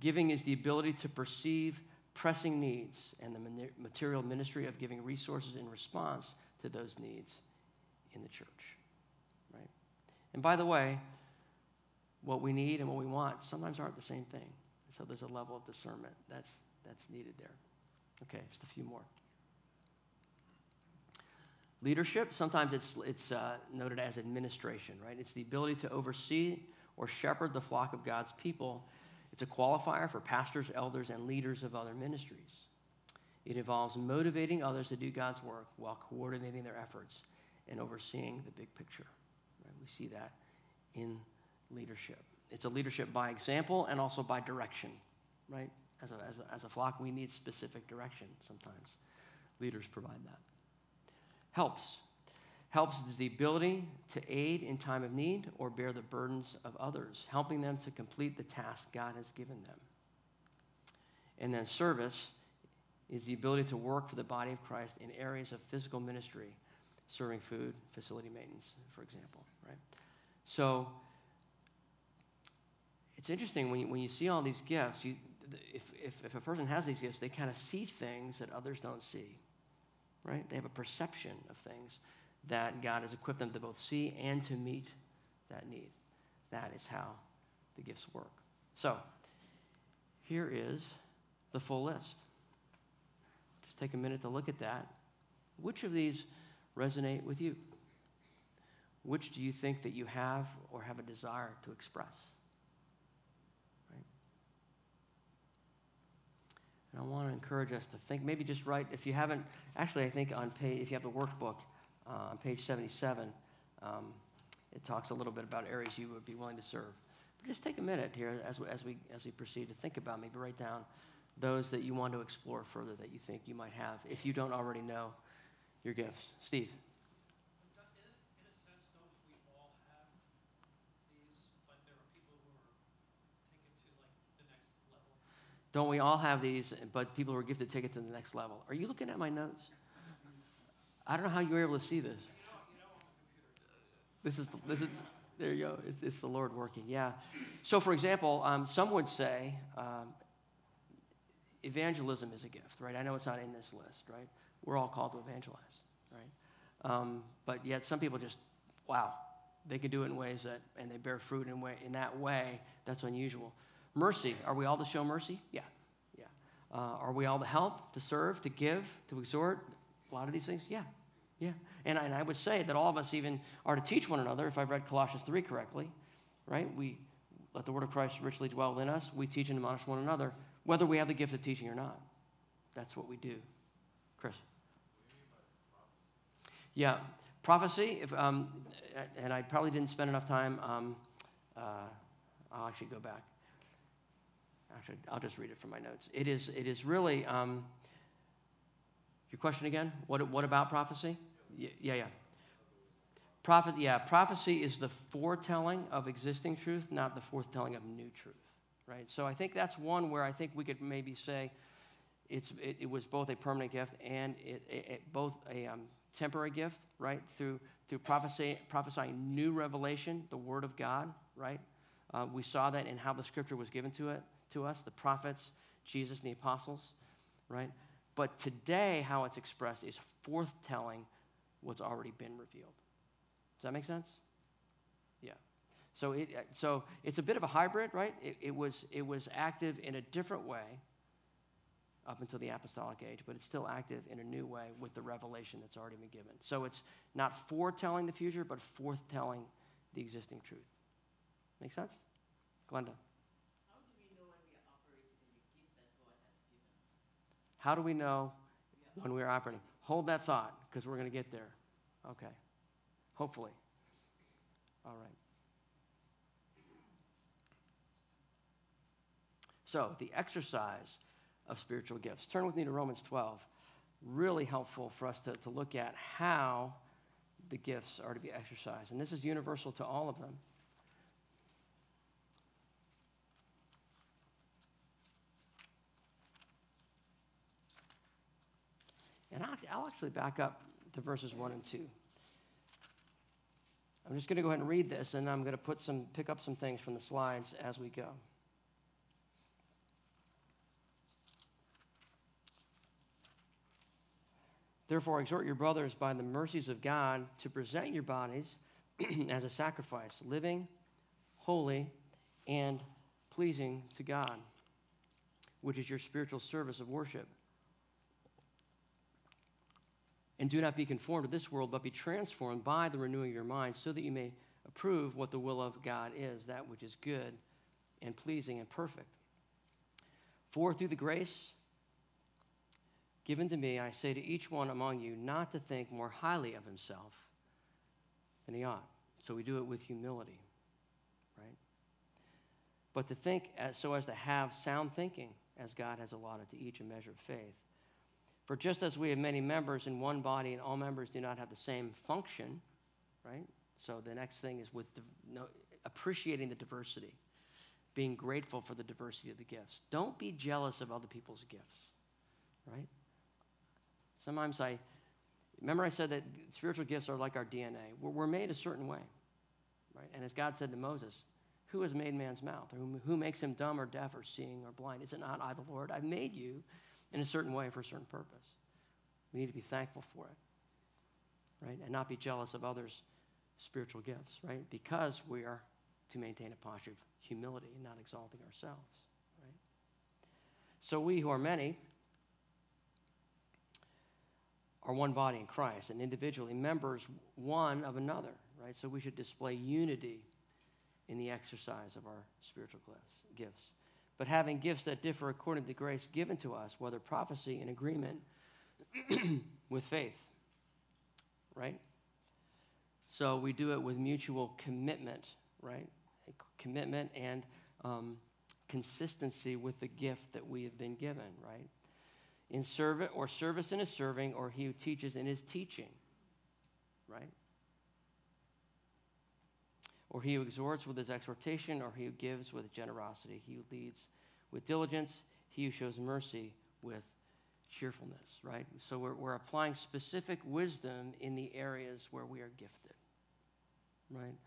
[0.00, 1.78] Giving is the ability to perceive
[2.14, 7.34] pressing needs and the material ministry of giving resources in response to those needs
[8.14, 8.77] in the church.
[10.34, 10.98] And by the way,
[12.24, 14.48] what we need and what we want sometimes aren't the same thing.
[14.96, 16.50] So there's a level of discernment that's,
[16.84, 17.54] that's needed there.
[18.24, 19.02] Okay, just a few more.
[21.82, 25.16] Leadership, sometimes it's, it's uh, noted as administration, right?
[25.20, 26.58] It's the ability to oversee
[26.96, 28.84] or shepherd the flock of God's people.
[29.32, 32.66] It's a qualifier for pastors, elders, and leaders of other ministries.
[33.46, 37.22] It involves motivating others to do God's work while coordinating their efforts
[37.68, 39.06] and overseeing the big picture.
[39.80, 40.32] We see that
[40.94, 41.18] in
[41.70, 42.22] leadership.
[42.50, 44.90] It's a leadership by example and also by direction,
[45.48, 45.70] right?
[46.02, 48.96] As a, as a, as a flock, we need specific direction sometimes.
[49.60, 50.38] Leaders provide that.
[51.52, 51.98] Helps.
[52.70, 56.76] Helps is the ability to aid in time of need or bear the burdens of
[56.76, 59.76] others, helping them to complete the task God has given them.
[61.40, 62.28] And then service
[63.10, 66.52] is the ability to work for the body of Christ in areas of physical ministry,
[67.08, 69.78] serving food, facility maintenance, for example, right?
[70.44, 70.86] So
[73.16, 75.16] it's interesting when you, when you see all these gifts, you,
[75.74, 78.80] if, if, if a person has these gifts, they kind of see things that others
[78.80, 79.36] don't see,
[80.22, 80.48] right?
[80.48, 81.98] They have a perception of things
[82.48, 84.86] that God has equipped them to both see and to meet
[85.50, 85.88] that need.
[86.50, 87.08] That is how
[87.76, 88.30] the gifts work.
[88.76, 88.96] So,
[90.22, 90.86] here is
[91.52, 92.18] the full list.
[93.64, 94.86] Just take a minute to look at that.
[95.60, 96.24] Which of these
[96.78, 97.56] resonate with you?
[99.02, 102.16] Which do you think that you have or have a desire to express?
[106.92, 109.44] And I want to encourage us to think, maybe just write, if you haven't,
[109.76, 111.56] actually, I think on page, if you have the workbook
[112.06, 113.32] uh, on page 77,
[113.82, 114.06] um,
[114.74, 116.94] it talks a little bit about areas you would be willing to serve.
[117.40, 120.20] But just take a minute here as, as, we, as we proceed to think about,
[120.20, 120.84] maybe write down
[121.40, 124.32] those that you want to explore further that you think you might have if you
[124.32, 125.12] don't already know
[125.84, 126.32] your gifts.
[126.40, 126.68] Steve.
[135.72, 138.34] Don't we all have these, but people who are gifted take it to the next
[138.34, 138.64] level?
[138.68, 139.66] Are you looking at my notes?
[141.06, 142.20] I don't know how you were able to see this.
[144.24, 144.88] This is, the, this is
[145.38, 145.78] there you go.
[145.86, 146.82] It's, it's, the Lord working.
[146.86, 147.12] Yeah.
[147.62, 150.08] So, for example, um, some would say um,
[151.62, 152.96] evangelism is a gift, right?
[152.96, 154.28] I know it's not in this list, right?
[154.64, 155.82] We're all called to evangelize,
[156.12, 156.90] right?
[156.90, 158.38] Um, but yet, some people just,
[158.86, 159.12] wow,
[159.68, 162.18] they can do it in ways that, and they bear fruit in, way, in that
[162.18, 163.52] way that's unusual.
[163.94, 164.36] Mercy.
[164.46, 165.40] Are we all to show mercy?
[165.52, 165.62] Yeah.
[166.16, 166.24] Yeah.
[166.72, 169.58] Uh, are we all to help, to serve, to give, to exhort?
[170.10, 170.62] A lot of these things?
[170.68, 170.82] Yeah.
[171.38, 171.52] Yeah.
[171.84, 174.46] And, and I would say that all of us even are to teach one another,
[174.46, 175.88] if I've read Colossians 3 correctly,
[176.46, 176.68] right?
[176.76, 176.98] We
[177.54, 179.10] let the word of Christ richly dwell in us.
[179.14, 180.32] We teach and admonish one another,
[180.64, 182.00] whether we have the gift of teaching or not.
[182.74, 183.34] That's what we do.
[184.20, 184.36] Chris.
[186.74, 186.98] Yeah,
[187.42, 187.98] prophecy.
[188.02, 188.48] If, um,
[189.16, 190.60] and I probably didn't spend enough time.
[190.62, 190.96] Um,
[191.56, 191.60] uh,
[192.52, 193.22] I'll actually go back.
[194.76, 196.08] Actually, I'll just read it from my notes.
[196.12, 197.64] It is, it is really, um,
[199.30, 199.92] your question again?
[200.06, 201.18] What, what about prophecy?
[201.56, 201.94] Yeah, yeah.
[201.94, 202.06] yeah.
[203.42, 208.34] Prophet, yeah, prophecy is the foretelling of existing truth, not the foretelling of new truth,
[208.86, 209.10] right?
[209.10, 211.50] So I think that's one where I think we could maybe say
[212.28, 215.80] it's, it, it was both a permanent gift and it, it, both a um,
[216.16, 217.22] temporary gift, right?
[217.36, 221.60] Through, through prophesying new revelation, the Word of God, right?
[222.12, 224.22] Uh, we saw that in how the Scripture was given to it
[224.52, 225.52] to us, the prophets,
[225.84, 226.92] Jesus, and the apostles,
[227.48, 227.70] right?
[228.14, 231.04] But today, how it's expressed is forthtelling
[231.60, 232.72] what's already been revealed.
[233.56, 234.10] Does that make sense?
[235.20, 235.32] Yeah.
[235.92, 238.14] So it so it's a bit of a hybrid, right?
[238.22, 240.62] It, it was it was active in a different way
[242.08, 245.02] up until the apostolic age, but it's still active in a new way with the
[245.02, 246.32] revelation that's already been given.
[246.40, 246.82] So it's
[247.14, 249.42] not foretelling the future, but forthtelling
[249.94, 250.60] the existing truth.
[251.60, 251.92] Make sense?
[252.72, 252.94] Glenda.
[253.68, 255.12] How do we know when we're operating?
[255.20, 257.12] In the gift that God has given us?
[257.58, 258.32] How do we know
[259.02, 259.60] when we are operating?
[259.82, 261.50] Hold that thought because we're going to get there.
[262.10, 262.32] Okay.
[263.14, 263.52] Hopefully.
[264.86, 265.08] All right.
[269.64, 270.96] So, the exercise
[271.48, 272.26] of spiritual gifts.
[272.26, 273.40] Turn with me to Romans 12.
[274.06, 276.74] Really helpful for us to, to look at how
[277.50, 278.92] the gifts are to be exercised.
[278.92, 280.34] And this is universal to all of them.
[289.32, 290.62] And I'll, actually back up
[290.94, 291.78] to verses 1 and 2.
[294.08, 296.06] I'm just going to go ahead and read this, and I'm going to put some,
[296.14, 298.08] pick up some things from the slides as we go.
[304.88, 308.58] Therefore, exhort your brothers by the mercies of God to present your bodies
[309.30, 310.66] as a sacrifice, living,
[311.36, 311.90] holy,
[312.46, 312.82] and
[313.30, 314.38] pleasing to God,
[315.60, 317.28] which is your spiritual service of worship.
[320.38, 323.34] And do not be conformed to this world, but be transformed by the renewing of
[323.34, 324.32] your mind, so that you may
[324.66, 327.34] approve what the will of God is, that which is good
[328.00, 329.08] and pleasing and perfect.
[330.50, 331.52] For through the grace
[333.28, 336.54] given to me, I say to each one among you not to think more highly
[336.54, 337.12] of himself
[338.46, 338.88] than he ought.
[339.22, 340.40] So we do it with humility,
[341.36, 341.58] right?
[342.94, 346.58] But to think as, so as to have sound thinking, as God has allotted to
[346.58, 347.54] each a measure of faith.
[348.46, 351.38] For just as we have many members in one body and all members do not
[351.38, 352.62] have the same function,
[353.24, 353.46] right?
[353.76, 354.86] So the next thing is with
[355.30, 355.42] no,
[355.84, 357.14] appreciating the diversity,
[357.94, 359.82] being grateful for the diversity of the gifts.
[359.90, 361.90] Don't be jealous of other people's gifts,
[362.66, 362.88] right?
[364.18, 364.78] Sometimes I
[365.60, 367.96] remember I said that spiritual gifts are like our DNA.
[368.00, 368.98] We're, we're made a certain way,
[369.94, 370.08] right?
[370.14, 371.22] And as God said to Moses,
[371.66, 372.68] who has made man's mouth?
[372.76, 375.02] Who, who makes him dumb or deaf or seeing or blind?
[375.02, 375.90] Is it not I, the Lord?
[375.90, 376.62] I've made you
[377.12, 378.46] in a certain way for a certain purpose.
[379.32, 381.78] We need to be thankful for it, right?
[381.82, 383.02] And not be jealous of others'
[383.58, 384.64] spiritual gifts, right?
[384.70, 385.62] Because we are
[386.10, 389.00] to maintain a posture of humility and not exalting ourselves,
[389.42, 389.54] right?
[390.80, 391.76] So we who are many
[394.88, 398.74] are one body in Christ and individually members one of another, right?
[398.74, 400.22] So we should display unity
[401.08, 402.80] in the exercise of our spiritual
[403.36, 403.70] gifts
[404.18, 407.68] but having gifts that differ according to the grace given to us, whether prophecy in
[407.68, 408.18] agreement
[409.70, 410.20] with faith.
[411.54, 411.80] Right?
[413.06, 415.28] So we do it with mutual commitment,
[415.62, 415.88] right?
[416.58, 417.44] Commitment and
[417.84, 418.18] um,
[418.68, 421.68] consistency with the gift that we have been given, right?
[422.50, 425.90] In service or service in his serving, or he who teaches in his teaching,
[427.08, 427.30] right?
[430.10, 433.62] or he who exhorts with his exhortation, or he who gives with generosity, he who
[433.70, 434.06] leads
[434.52, 437.02] with diligence, he who shows mercy with
[437.70, 438.66] cheerfulness, right?
[438.78, 442.94] So we're, we're applying specific wisdom in the areas where we are gifted,
[444.10, 444.38] right?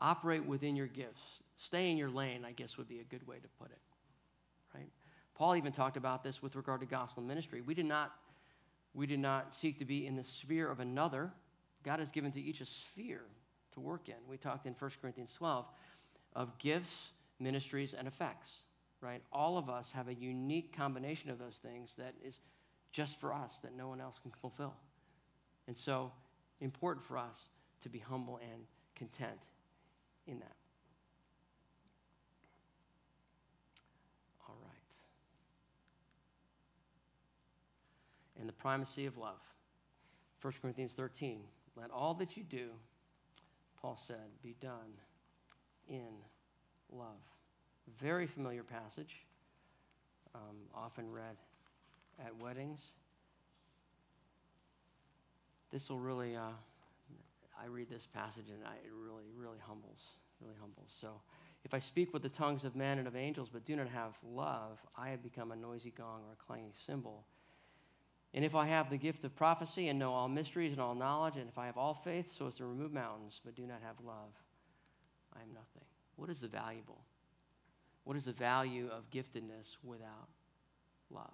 [0.00, 1.42] Operate within your gifts.
[1.56, 3.78] Stay in your lane, I guess would be a good way to put it?
[5.36, 7.60] Paul even talked about this with regard to gospel ministry.
[7.60, 8.12] We did not,
[8.94, 11.30] we did not seek to be in the sphere of another.
[11.84, 13.22] God has given to each a sphere
[13.72, 14.14] to work in.
[14.28, 15.66] We talked in 1 Corinthians 12
[16.34, 18.50] of gifts, ministries, and effects,
[19.02, 19.22] right?
[19.30, 22.38] All of us have a unique combination of those things that is
[22.90, 24.74] just for us, that no one else can fulfill.
[25.68, 26.12] And so,
[26.60, 27.36] important for us
[27.82, 28.62] to be humble and
[28.94, 29.38] content
[30.26, 30.56] in that.
[34.48, 34.72] All right.
[38.46, 39.40] And the primacy of love.
[40.40, 41.40] 1 Corinthians 13.
[41.74, 42.68] Let all that you do
[43.82, 44.94] Paul said, be done
[45.88, 46.08] in
[46.92, 47.18] love.
[47.98, 49.24] Very familiar passage,
[50.32, 51.36] um, often read
[52.24, 52.84] at weddings.
[55.72, 56.50] This will really, uh,
[57.60, 60.04] I read this passage and I, it really, really humbles,
[60.40, 60.94] really humbles.
[61.00, 61.20] So,
[61.64, 64.14] if I speak with the tongues of men and of angels, but do not have
[64.24, 67.24] love, I have become a noisy gong or a clanging cymbal.
[68.36, 71.36] And if I have the gift of prophecy and know all mysteries and all knowledge,
[71.36, 73.96] and if I have all faith so as to remove mountains, but do not have
[74.04, 74.30] love,
[75.34, 75.88] I am nothing.
[76.16, 77.00] What is the valuable?
[78.04, 80.28] What is the value of giftedness without
[81.10, 81.32] love?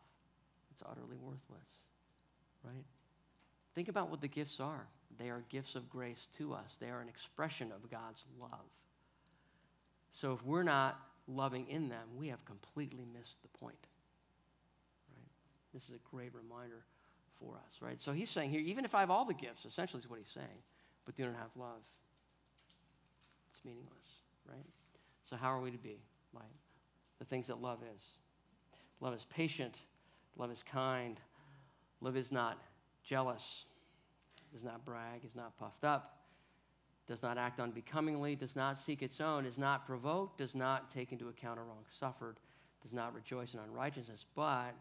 [0.71, 1.67] It's utterly worthless,
[2.63, 2.85] right?
[3.75, 4.87] Think about what the gifts are.
[5.19, 8.71] They are gifts of grace to us, they are an expression of God's love.
[10.13, 13.89] So if we're not loving in them, we have completely missed the point.
[15.13, 15.29] Right?
[15.75, 16.85] This is a great reminder
[17.43, 18.01] for us, right?
[18.01, 20.29] So he's saying here, even if I have all the gifts, essentially is what he's
[20.29, 20.63] saying,
[21.05, 21.83] but do not have love,
[23.51, 24.65] it's meaningless, right?
[25.25, 25.99] So how are we to be
[26.35, 26.45] like
[27.19, 28.05] the things that love is?
[29.01, 29.77] Love is patient,
[30.37, 31.19] love is kind,
[32.01, 32.59] love is not
[33.05, 33.65] jealous,
[34.53, 36.19] does not brag, is not puffed up,
[37.09, 41.11] does not act unbecomingly, does not seek its own, is not provoked, does not take
[41.11, 42.37] into account a wrong suffered,
[42.83, 44.73] does not rejoice in unrighteousness, but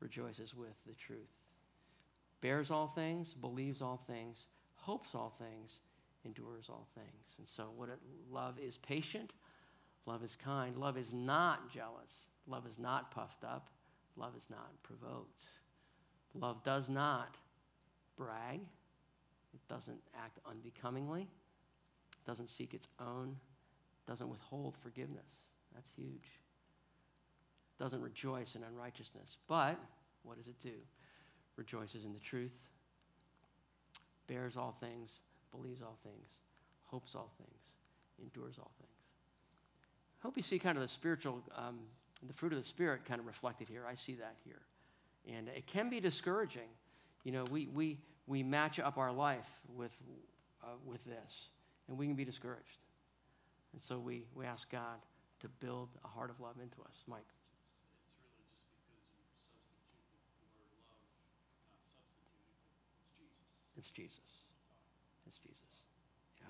[0.00, 1.28] rejoices with the truth
[2.46, 5.80] bears all things, believes all things, hopes all things,
[6.24, 7.34] endures all things.
[7.38, 7.98] And so, what it,
[8.30, 9.32] love is patient,
[10.06, 13.68] love is kind, love is not jealous, love is not puffed up,
[14.16, 15.42] love is not provoked.
[16.34, 17.36] Love does not
[18.16, 18.60] brag,
[19.52, 23.34] it doesn't act unbecomingly, it doesn't seek its own,
[24.06, 25.42] doesn't withhold forgiveness.
[25.74, 26.28] That's huge.
[27.80, 29.36] Doesn't rejoice in unrighteousness.
[29.48, 29.80] But
[30.22, 30.74] what does it do?
[31.56, 32.56] Rejoices in the truth,
[34.26, 36.38] bears all things, believes all things,
[36.84, 37.74] hopes all things,
[38.20, 38.90] endures all things.
[40.22, 41.78] hope you see kind of the spiritual, um,
[42.26, 43.84] the fruit of the Spirit kind of reflected here.
[43.88, 44.62] I see that here.
[45.28, 46.68] And it can be discouraging.
[47.24, 49.96] You know, we, we, we match up our life with,
[50.62, 51.48] uh, with this,
[51.88, 52.78] and we can be discouraged.
[53.72, 54.98] And so we, we ask God
[55.40, 57.04] to build a heart of love into us.
[57.06, 57.20] Mike.
[57.66, 61.06] It's, it's really just because you substitute the word love,
[61.76, 64.18] not substitute it, but it's Jesus.
[65.26, 65.84] It's Jesus.
[66.40, 66.46] Yeah.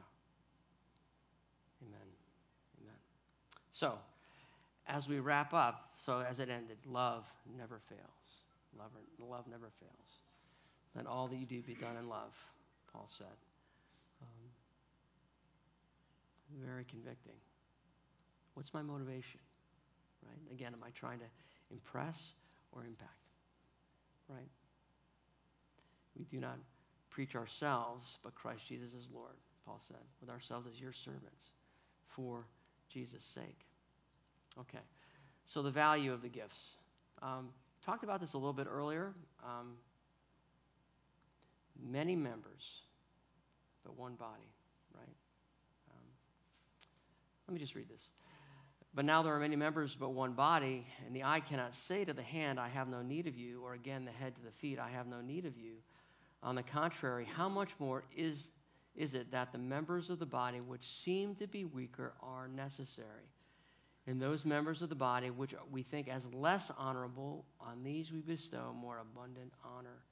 [1.87, 2.09] Amen.
[2.81, 2.99] Amen.
[3.73, 3.99] So,
[4.87, 7.25] as we wrap up, so as it ended, love
[7.57, 8.01] never fails.
[8.79, 10.21] Love, love never fails.
[10.95, 12.33] Let all that you do be done in love,
[12.93, 13.27] Paul said.
[14.23, 14.51] Um,
[16.65, 17.37] very convicting.
[18.55, 19.41] What's my motivation?
[20.23, 20.53] Right?
[20.53, 21.27] Again, am I trying to
[21.71, 22.19] impress
[22.73, 23.11] or impact?
[24.29, 24.49] Right?
[26.17, 26.59] We do not
[27.17, 29.33] preach ourselves, but Christ Jesus is Lord,
[29.65, 31.47] Paul said, with ourselves as your servants
[32.15, 32.45] for
[32.93, 33.59] Jesus' sake.
[34.61, 34.85] Okay.
[35.47, 36.61] So the value of the gifts.
[37.23, 37.49] Um,
[37.87, 39.15] talked about this a little bit earlier.
[39.43, 39.77] Um,
[41.83, 42.83] many members,
[43.83, 44.51] but one body,
[44.95, 45.17] right?
[45.91, 46.05] Um,
[47.49, 48.11] let me just read this.
[48.95, 52.13] But now there are many members, but one body, and the eye cannot say to
[52.13, 54.79] the hand, I have no need of you, or again the head to the feet,
[54.79, 55.77] I have no need of you.
[56.43, 58.51] On the contrary, how much more is,
[58.95, 63.31] is it that the members of the body which seem to be weaker are necessary?
[64.07, 68.21] And those members of the body which we think as less honorable, on these we
[68.21, 70.05] bestow more abundant honor.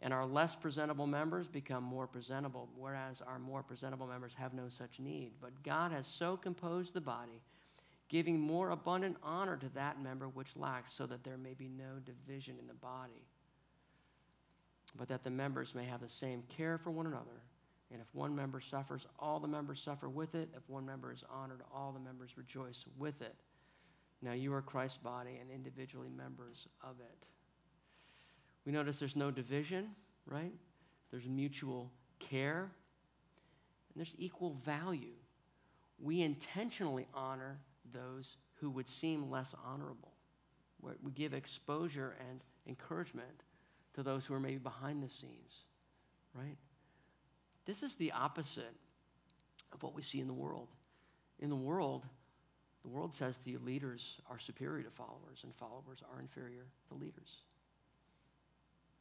[0.00, 4.68] And our less presentable members become more presentable, whereas our more presentable members have no
[4.68, 5.32] such need.
[5.40, 7.40] But God has so composed the body,
[8.08, 11.98] giving more abundant honor to that member which lacks, so that there may be no
[12.04, 13.24] division in the body,
[14.96, 17.42] but that the members may have the same care for one another.
[17.90, 20.48] And if one member suffers, all the members suffer with it.
[20.54, 23.34] If one member is honored, all the members rejoice with it.
[24.20, 27.26] Now you are Christ's body and individually members of it.
[28.66, 29.90] We notice there's no division,
[30.26, 30.52] right?
[31.10, 32.70] There's mutual care,
[33.94, 35.14] and there's equal value.
[35.98, 37.58] We intentionally honor
[37.94, 40.12] those who would seem less honorable.
[41.02, 43.44] We give exposure and encouragement
[43.94, 45.60] to those who are maybe behind the scenes,
[46.34, 46.56] right?
[47.66, 48.74] This is the opposite
[49.72, 50.68] of what we see in the world.
[51.40, 52.06] In the world,
[52.82, 56.94] the world says to you, leaders are superior to followers, and followers are inferior to
[56.94, 57.42] leaders.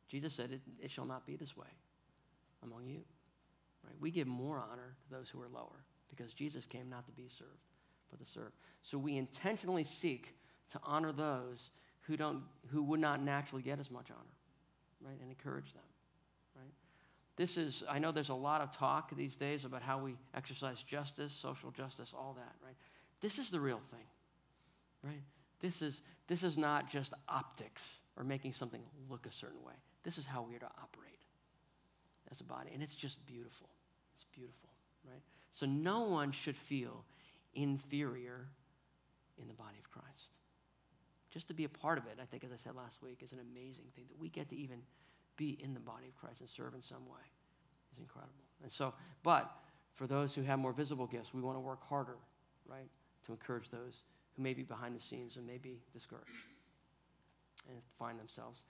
[0.08, 1.68] Jesus said, It, it shall not be this way
[2.64, 3.02] among you.
[3.84, 3.96] Right?
[4.00, 7.28] We give more honor to those who are lower because Jesus came not to be
[7.28, 7.52] served,
[8.10, 8.52] but to serve.
[8.82, 10.36] So we intentionally seek
[10.72, 11.70] to honor those
[12.02, 14.37] who, don't, who would not naturally get as much honor,
[15.02, 15.18] right?
[15.22, 15.84] And encourage them.
[16.56, 16.74] Right?
[17.36, 20.82] This is, I know there's a lot of talk these days about how we exercise
[20.82, 22.76] justice, social justice, all that, right?
[23.22, 24.06] This is the real thing,
[25.04, 25.22] right?
[25.60, 27.84] This is, this is not just optics
[28.16, 29.74] or making something look a certain way.
[30.04, 31.20] This is how we are to operate
[32.32, 32.72] as a body.
[32.74, 33.70] And it's just beautiful.
[34.16, 34.70] It's beautiful,
[35.08, 35.22] right?
[35.52, 37.04] So no one should feel
[37.54, 38.48] inferior
[39.40, 40.37] in the body of Christ.
[41.38, 43.32] Just to be a part of it, I think, as I said last week, is
[43.32, 44.80] an amazing thing that we get to even
[45.36, 47.22] be in the body of Christ and serve in some way
[47.94, 48.34] is incredible.
[48.64, 49.52] And so, but
[49.94, 52.16] for those who have more visible gifts, we want to work harder,
[52.66, 52.90] right,
[53.28, 54.02] to encourage those
[54.36, 56.26] who may be behind the scenes and may be discouraged
[57.70, 58.64] and find themselves,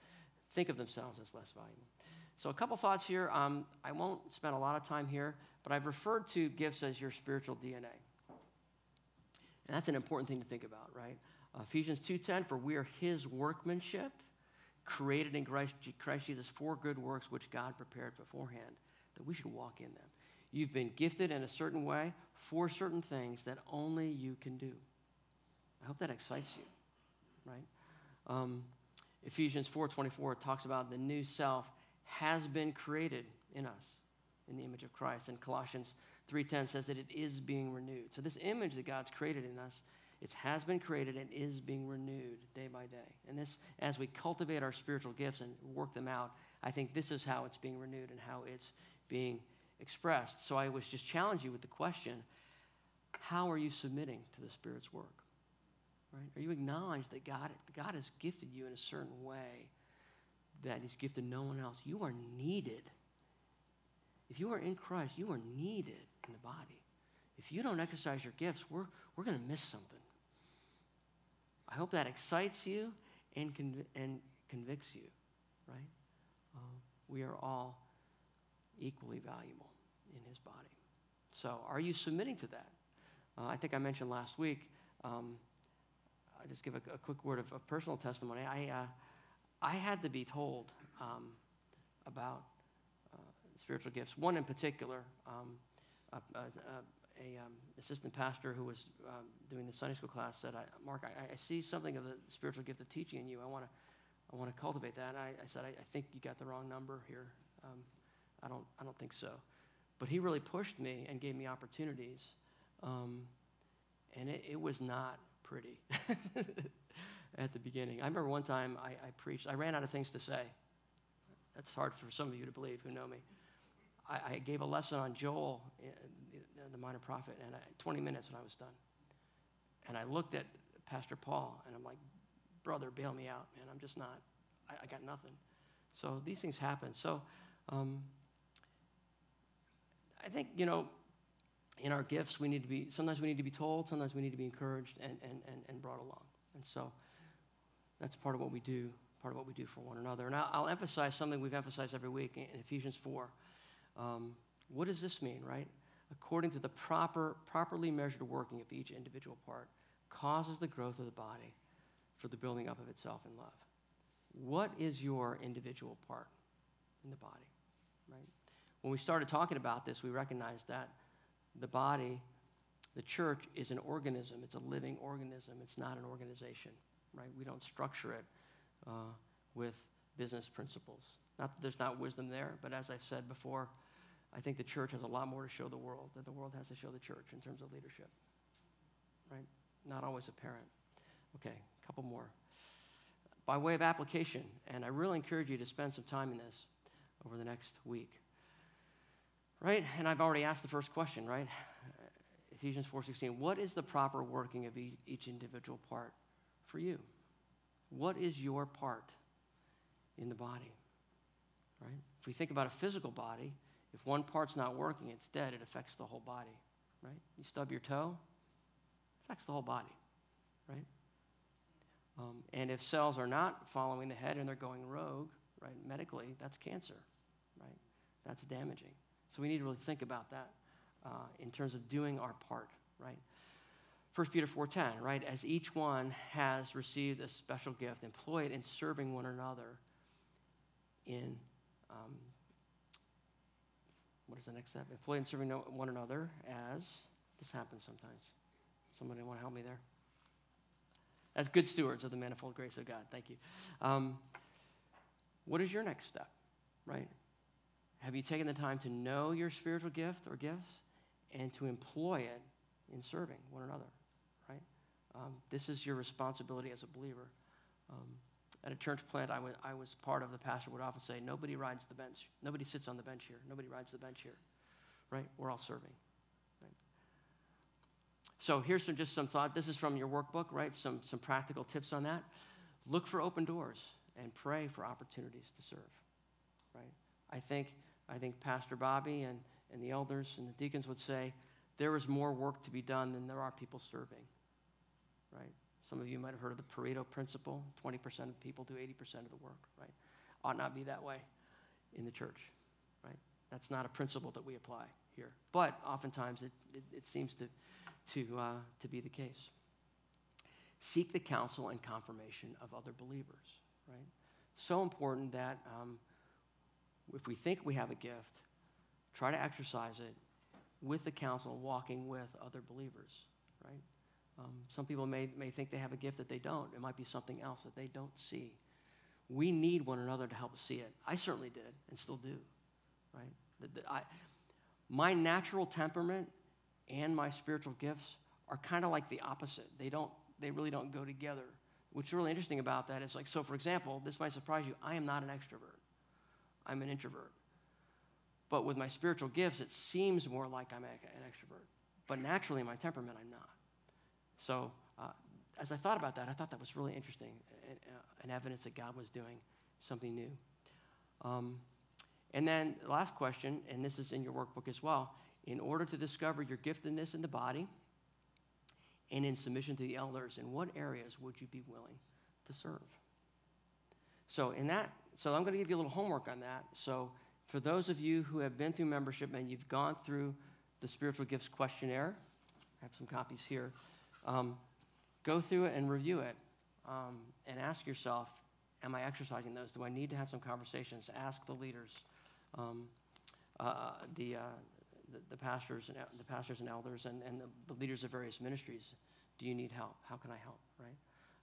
[0.54, 1.88] think of themselves as less valuable.
[2.36, 3.30] So, a couple thoughts here.
[3.32, 7.00] Um, I won't spend a lot of time here, but I've referred to gifts as
[7.00, 7.96] your spiritual DNA.
[8.28, 11.16] And that's an important thing to think about, right?
[11.62, 14.12] Ephesians 2:10, for we are His workmanship,
[14.84, 18.76] created in Christ, Christ Jesus for good works which God prepared beforehand,
[19.16, 20.06] that we should walk in them.
[20.50, 24.72] You've been gifted in a certain way for certain things that only you can do.
[25.82, 26.64] I hope that excites you,
[27.44, 27.66] right?
[28.26, 28.64] Um,
[29.24, 31.66] Ephesians 4:24 talks about the new self
[32.04, 33.96] has been created in us
[34.48, 35.94] in the image of Christ, and Colossians
[36.28, 38.12] 3:10 says that it is being renewed.
[38.12, 39.82] So this image that God's created in us
[40.20, 42.96] it has been created and is being renewed day by day.
[43.28, 47.12] And this, as we cultivate our spiritual gifts and work them out, I think this
[47.12, 48.72] is how it's being renewed and how it's
[49.08, 49.38] being
[49.80, 50.46] expressed.
[50.46, 52.22] So I was just challenge you with the question
[53.20, 55.06] how are you submitting to the Spirit's work?
[56.12, 56.30] Right?
[56.36, 59.68] Are you acknowledging that God, God has gifted you in a certain way
[60.64, 61.78] that He's gifted no one else?
[61.84, 62.82] You are needed.
[64.30, 65.94] If you are in Christ, you are needed
[66.26, 66.80] in the body.
[67.38, 69.98] If you don't exercise your gifts, we're, we're going to miss something.
[71.70, 72.92] I hope that excites you
[73.36, 75.02] and, conv- and convicts you,
[75.68, 75.88] right?
[76.56, 76.60] Uh,
[77.08, 77.78] we are all
[78.80, 79.70] equally valuable
[80.14, 80.56] in his body.
[81.30, 82.68] So, are you submitting to that?
[83.36, 84.70] Uh, I think I mentioned last week
[85.04, 85.36] Um,
[86.42, 88.42] I just give a, a quick word of, of, personal testimony.
[88.42, 88.86] I, uh,
[89.62, 91.30] I had to be told um,
[92.06, 92.42] about
[93.12, 93.18] uh,
[93.56, 94.16] spiritual gifts.
[94.18, 95.56] One in particular, um,
[96.12, 96.42] a, a,
[97.20, 100.54] a um, assistant pastor who was um, doing the Sunday school class said,
[100.84, 103.38] "Mark, I, I, see something of the spiritual gift of teaching in you.
[103.42, 103.70] I want to,
[104.32, 106.44] I want to cultivate that." And I, I said, I, I, think you got the
[106.44, 107.26] wrong number here.
[107.64, 107.78] Um,
[108.42, 109.30] I don't, I don't think so."
[109.98, 112.26] But he really pushed me and gave me opportunities,
[112.82, 113.22] um,
[114.14, 115.78] and it, it was not pretty
[117.38, 118.00] at the beginning.
[118.00, 119.48] I remember one time I, I preached.
[119.48, 120.42] I ran out of things to say.
[121.54, 123.16] That's hard for some of you to believe who know me.
[124.08, 125.88] I, I gave a lesson on Joel, eh,
[126.72, 128.68] the minor prophet, and I, 20 minutes when I was done.
[129.88, 130.44] And I looked at
[130.86, 131.98] Pastor Paul, and I'm like,
[132.64, 133.66] brother, bail me out, man.
[133.70, 134.20] I'm just not,
[134.70, 135.32] I, I got nothing.
[135.94, 136.94] So these things happen.
[136.94, 137.22] So
[137.70, 138.02] um,
[140.24, 140.88] I think, you know,
[141.80, 144.20] in our gifts, we need to be, sometimes we need to be told, sometimes we
[144.20, 146.22] need to be encouraged and, and, and, and brought along.
[146.54, 146.92] And so
[148.00, 148.90] that's part of what we do,
[149.22, 150.26] part of what we do for one another.
[150.26, 153.28] And I'll, I'll emphasize something we've emphasized every week in Ephesians 4.
[153.98, 154.32] Um,
[154.68, 155.66] what does this mean, right?
[156.10, 159.68] According to the proper, properly measured working of each individual part,
[160.08, 161.52] causes the growth of the body
[162.18, 163.52] for the building up of itself in love.
[164.32, 166.28] What is your individual part
[167.04, 167.46] in the body,
[168.10, 168.28] right?
[168.82, 170.88] When we started talking about this, we recognized that
[171.60, 172.20] the body,
[172.94, 174.38] the church, is an organism.
[174.42, 175.54] It's a living organism.
[175.62, 176.72] It's not an organization,
[177.14, 177.28] right?
[177.36, 178.24] We don't structure it
[178.86, 179.12] uh,
[179.54, 179.74] with
[180.16, 181.02] business principles.
[181.38, 183.68] Not that there's not wisdom there, but as I've said before,
[184.36, 186.52] I think the church has a lot more to show the world than the world
[186.56, 188.10] has to show the church in terms of leadership.
[189.30, 189.46] Right?
[189.88, 190.66] Not always apparent.
[191.36, 192.30] Okay, a couple more.
[193.46, 196.66] By way of application, and I really encourage you to spend some time in this
[197.24, 198.12] over the next week.
[199.60, 199.84] Right?
[199.98, 201.48] And I've already asked the first question, right?
[202.52, 203.38] Ephesians 4:16.
[203.38, 206.12] What is the proper working of each individual part
[206.66, 206.98] for you?
[207.90, 209.12] What is your part
[210.18, 210.72] in the body?
[211.80, 212.02] Right?
[212.20, 213.54] If we think about a physical body,
[213.94, 215.54] if one part's not working, it's dead.
[215.54, 216.56] It affects the whole body,
[217.02, 217.20] right?
[217.36, 218.16] You stub your toe,
[219.24, 219.92] affects the whole body,
[220.68, 220.84] right?
[222.18, 225.28] Um, and if cells are not following the head and they're going rogue,
[225.60, 226.96] right, medically, that's cancer,
[227.60, 227.76] right?
[228.26, 228.90] That's damaging.
[229.30, 230.50] So we need to really think about that
[231.06, 232.68] uh, in terms of doing our part,
[232.98, 233.18] right?
[234.14, 235.22] 1 Peter 4:10, right?
[235.22, 239.78] As each one has received a special gift, employ it in serving one another
[241.06, 241.36] in
[241.88, 242.16] um,
[244.28, 244.86] what is the next step?
[244.90, 246.30] Employ and serving one another
[246.74, 246.98] as
[247.38, 248.30] this happens sometimes.
[248.98, 249.78] Somebody want to help me there?
[251.36, 253.04] As good stewards of the manifold grace of God.
[253.10, 253.36] Thank you.
[253.80, 254.18] Um,
[255.44, 256.28] what is your next step,
[256.84, 257.08] right?
[258.00, 260.68] Have you taken the time to know your spiritual gift or gifts
[261.32, 262.40] and to employ it
[262.92, 263.84] in serving one another,
[264.48, 264.62] right?
[265.14, 267.28] Um, this is your responsibility as a believer.
[267.90, 268.06] Um,
[268.64, 271.20] at a church plant I was, I was part of, the pastor would often say,
[271.24, 272.28] Nobody rides the bench.
[272.42, 273.38] Nobody sits on the bench here.
[273.48, 274.36] Nobody rides the bench here.
[275.10, 275.26] Right?
[275.38, 275.90] We're all serving.
[276.60, 276.72] Right?
[278.38, 279.54] So here's some, just some thought.
[279.54, 280.74] This is from your workbook, right?
[280.74, 282.22] Some, some practical tips on that.
[282.86, 283.82] Look for open doors
[284.20, 285.78] and pray for opportunities to serve.
[286.74, 286.92] Right?
[287.30, 287.68] I think,
[288.08, 289.38] I think Pastor Bobby and,
[289.72, 291.32] and the elders and the deacons would say
[291.78, 294.24] there is more work to be done than there are people serving.
[295.32, 295.52] Right?
[295.88, 299.14] Some of you might have heard of the Pareto principle 20% of people do 80%
[299.14, 299.90] of the work, right?
[300.44, 301.16] Ought not be that way
[301.96, 302.52] in the church,
[303.02, 303.16] right?
[303.50, 304.84] That's not a principle that we apply
[305.16, 305.30] here.
[305.52, 307.48] But oftentimes it, it, it seems to,
[308.12, 309.50] to, uh, to be the case.
[310.80, 313.58] Seek the counsel and confirmation of other believers,
[313.88, 314.06] right?
[314.56, 315.98] So important that um,
[317.14, 318.40] if we think we have a gift,
[319.14, 320.14] try to exercise it
[320.82, 323.24] with the counsel, walking with other believers,
[323.64, 323.80] right?
[324.38, 326.72] Um, some people may, may think they have a gift that they don't.
[326.74, 328.52] It might be something else that they don't see.
[329.28, 330.92] We need one another to help see it.
[331.06, 332.36] I certainly did and still do,
[333.12, 333.32] right?
[333.60, 334.02] The, the, I,
[334.88, 336.28] my natural temperament
[336.88, 338.16] and my spiritual gifts
[338.48, 339.66] are kind of like the opposite.
[339.78, 340.10] They don't.
[340.40, 341.42] They really don't go together.
[341.92, 344.74] What's really interesting about that is like, so for example, this might surprise you.
[344.82, 345.76] I am not an extrovert.
[346.64, 347.32] I'm an introvert.
[348.50, 350.90] But with my spiritual gifts, it seems more like I'm an
[351.28, 351.66] extrovert.
[352.06, 353.48] But naturally, in my temperament, I'm not.
[354.38, 355.10] So uh,
[355.60, 357.32] as I thought about that, I thought that was really interesting
[357.68, 359.38] and, uh, and evidence that God was doing
[359.80, 360.30] something new.
[361.24, 361.56] Um,
[362.34, 365.14] and then the last question, and this is in your workbook as well.
[365.46, 367.66] In order to discover your giftedness in the body
[369.10, 371.94] and in submission to the elders, in what areas would you be willing
[372.46, 372.82] to serve?
[374.26, 376.64] So in that, so I'm going to give you a little homework on that.
[376.72, 377.10] So
[377.46, 380.34] for those of you who have been through membership and you've gone through
[380.80, 382.14] the spiritual gifts questionnaire,
[382.82, 383.72] I have some copies here.
[384.28, 384.56] Um,
[385.24, 386.36] go through it and review it
[386.86, 387.16] um,
[387.46, 388.28] and ask yourself
[388.84, 389.72] Am I exercising those?
[389.72, 391.10] Do I need to have some conversations?
[391.16, 391.90] Ask the leaders,
[392.56, 392.84] um,
[393.58, 394.40] uh, the, uh,
[395.12, 398.40] the, the pastors and the pastors and elders, and, and the, the leaders of various
[398.40, 398.94] ministries.
[399.38, 399.96] Do you need help?
[400.08, 400.58] How can I help?
[400.78, 400.94] Right?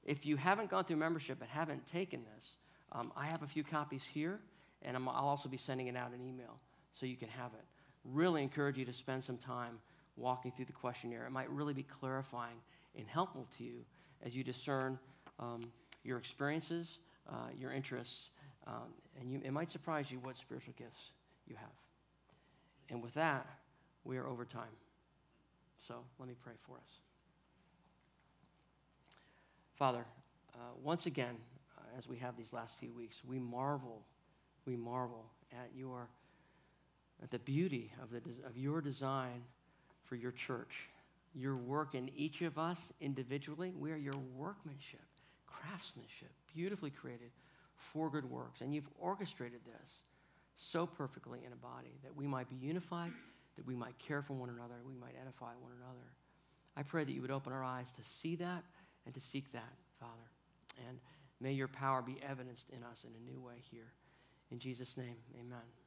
[0.06, 2.56] If you haven't gone through membership and haven't taken this,
[2.94, 4.40] um, I have a few copies here,
[4.82, 6.58] and i will also be sending it out in email
[6.94, 7.66] so you can have it.
[8.06, 9.80] Really encourage you to spend some time
[10.16, 11.26] walking through the questionnaire.
[11.26, 12.56] It might really be clarifying
[12.98, 13.86] and helpful to you
[14.26, 15.00] as you discern
[15.39, 15.72] um,
[16.04, 18.30] your experiences, uh, your interests,
[18.68, 21.12] um, and you, it might surprise you what spiritual gifts
[21.48, 21.70] you have.
[22.89, 23.46] And with that,
[24.04, 24.64] we are over time.
[25.88, 26.89] So let me pray for us.
[29.76, 30.06] Father,
[30.54, 31.36] uh, once again,
[31.78, 34.02] uh, as we have these last few weeks, we marvel,
[34.66, 36.08] we marvel at your,
[37.22, 39.43] at the beauty of, the, of your design
[40.06, 40.89] for your church,
[41.36, 43.74] your work in each of us individually.
[43.78, 45.06] We are your workmanship,
[45.46, 47.32] craftsmanship, beautifully created
[47.76, 48.62] for good works.
[48.62, 49.90] And you've orchestrated this
[50.56, 53.12] so perfectly in a body that we might be unified,
[53.58, 56.08] that we might care for one another, we might edify one another.
[56.78, 58.64] I pray that you would open our eyes to see that
[59.06, 60.12] and to seek that, Father.
[60.88, 61.00] And
[61.40, 63.92] may your power be evidenced in us in a new way here.
[64.52, 65.85] In Jesus' name, amen.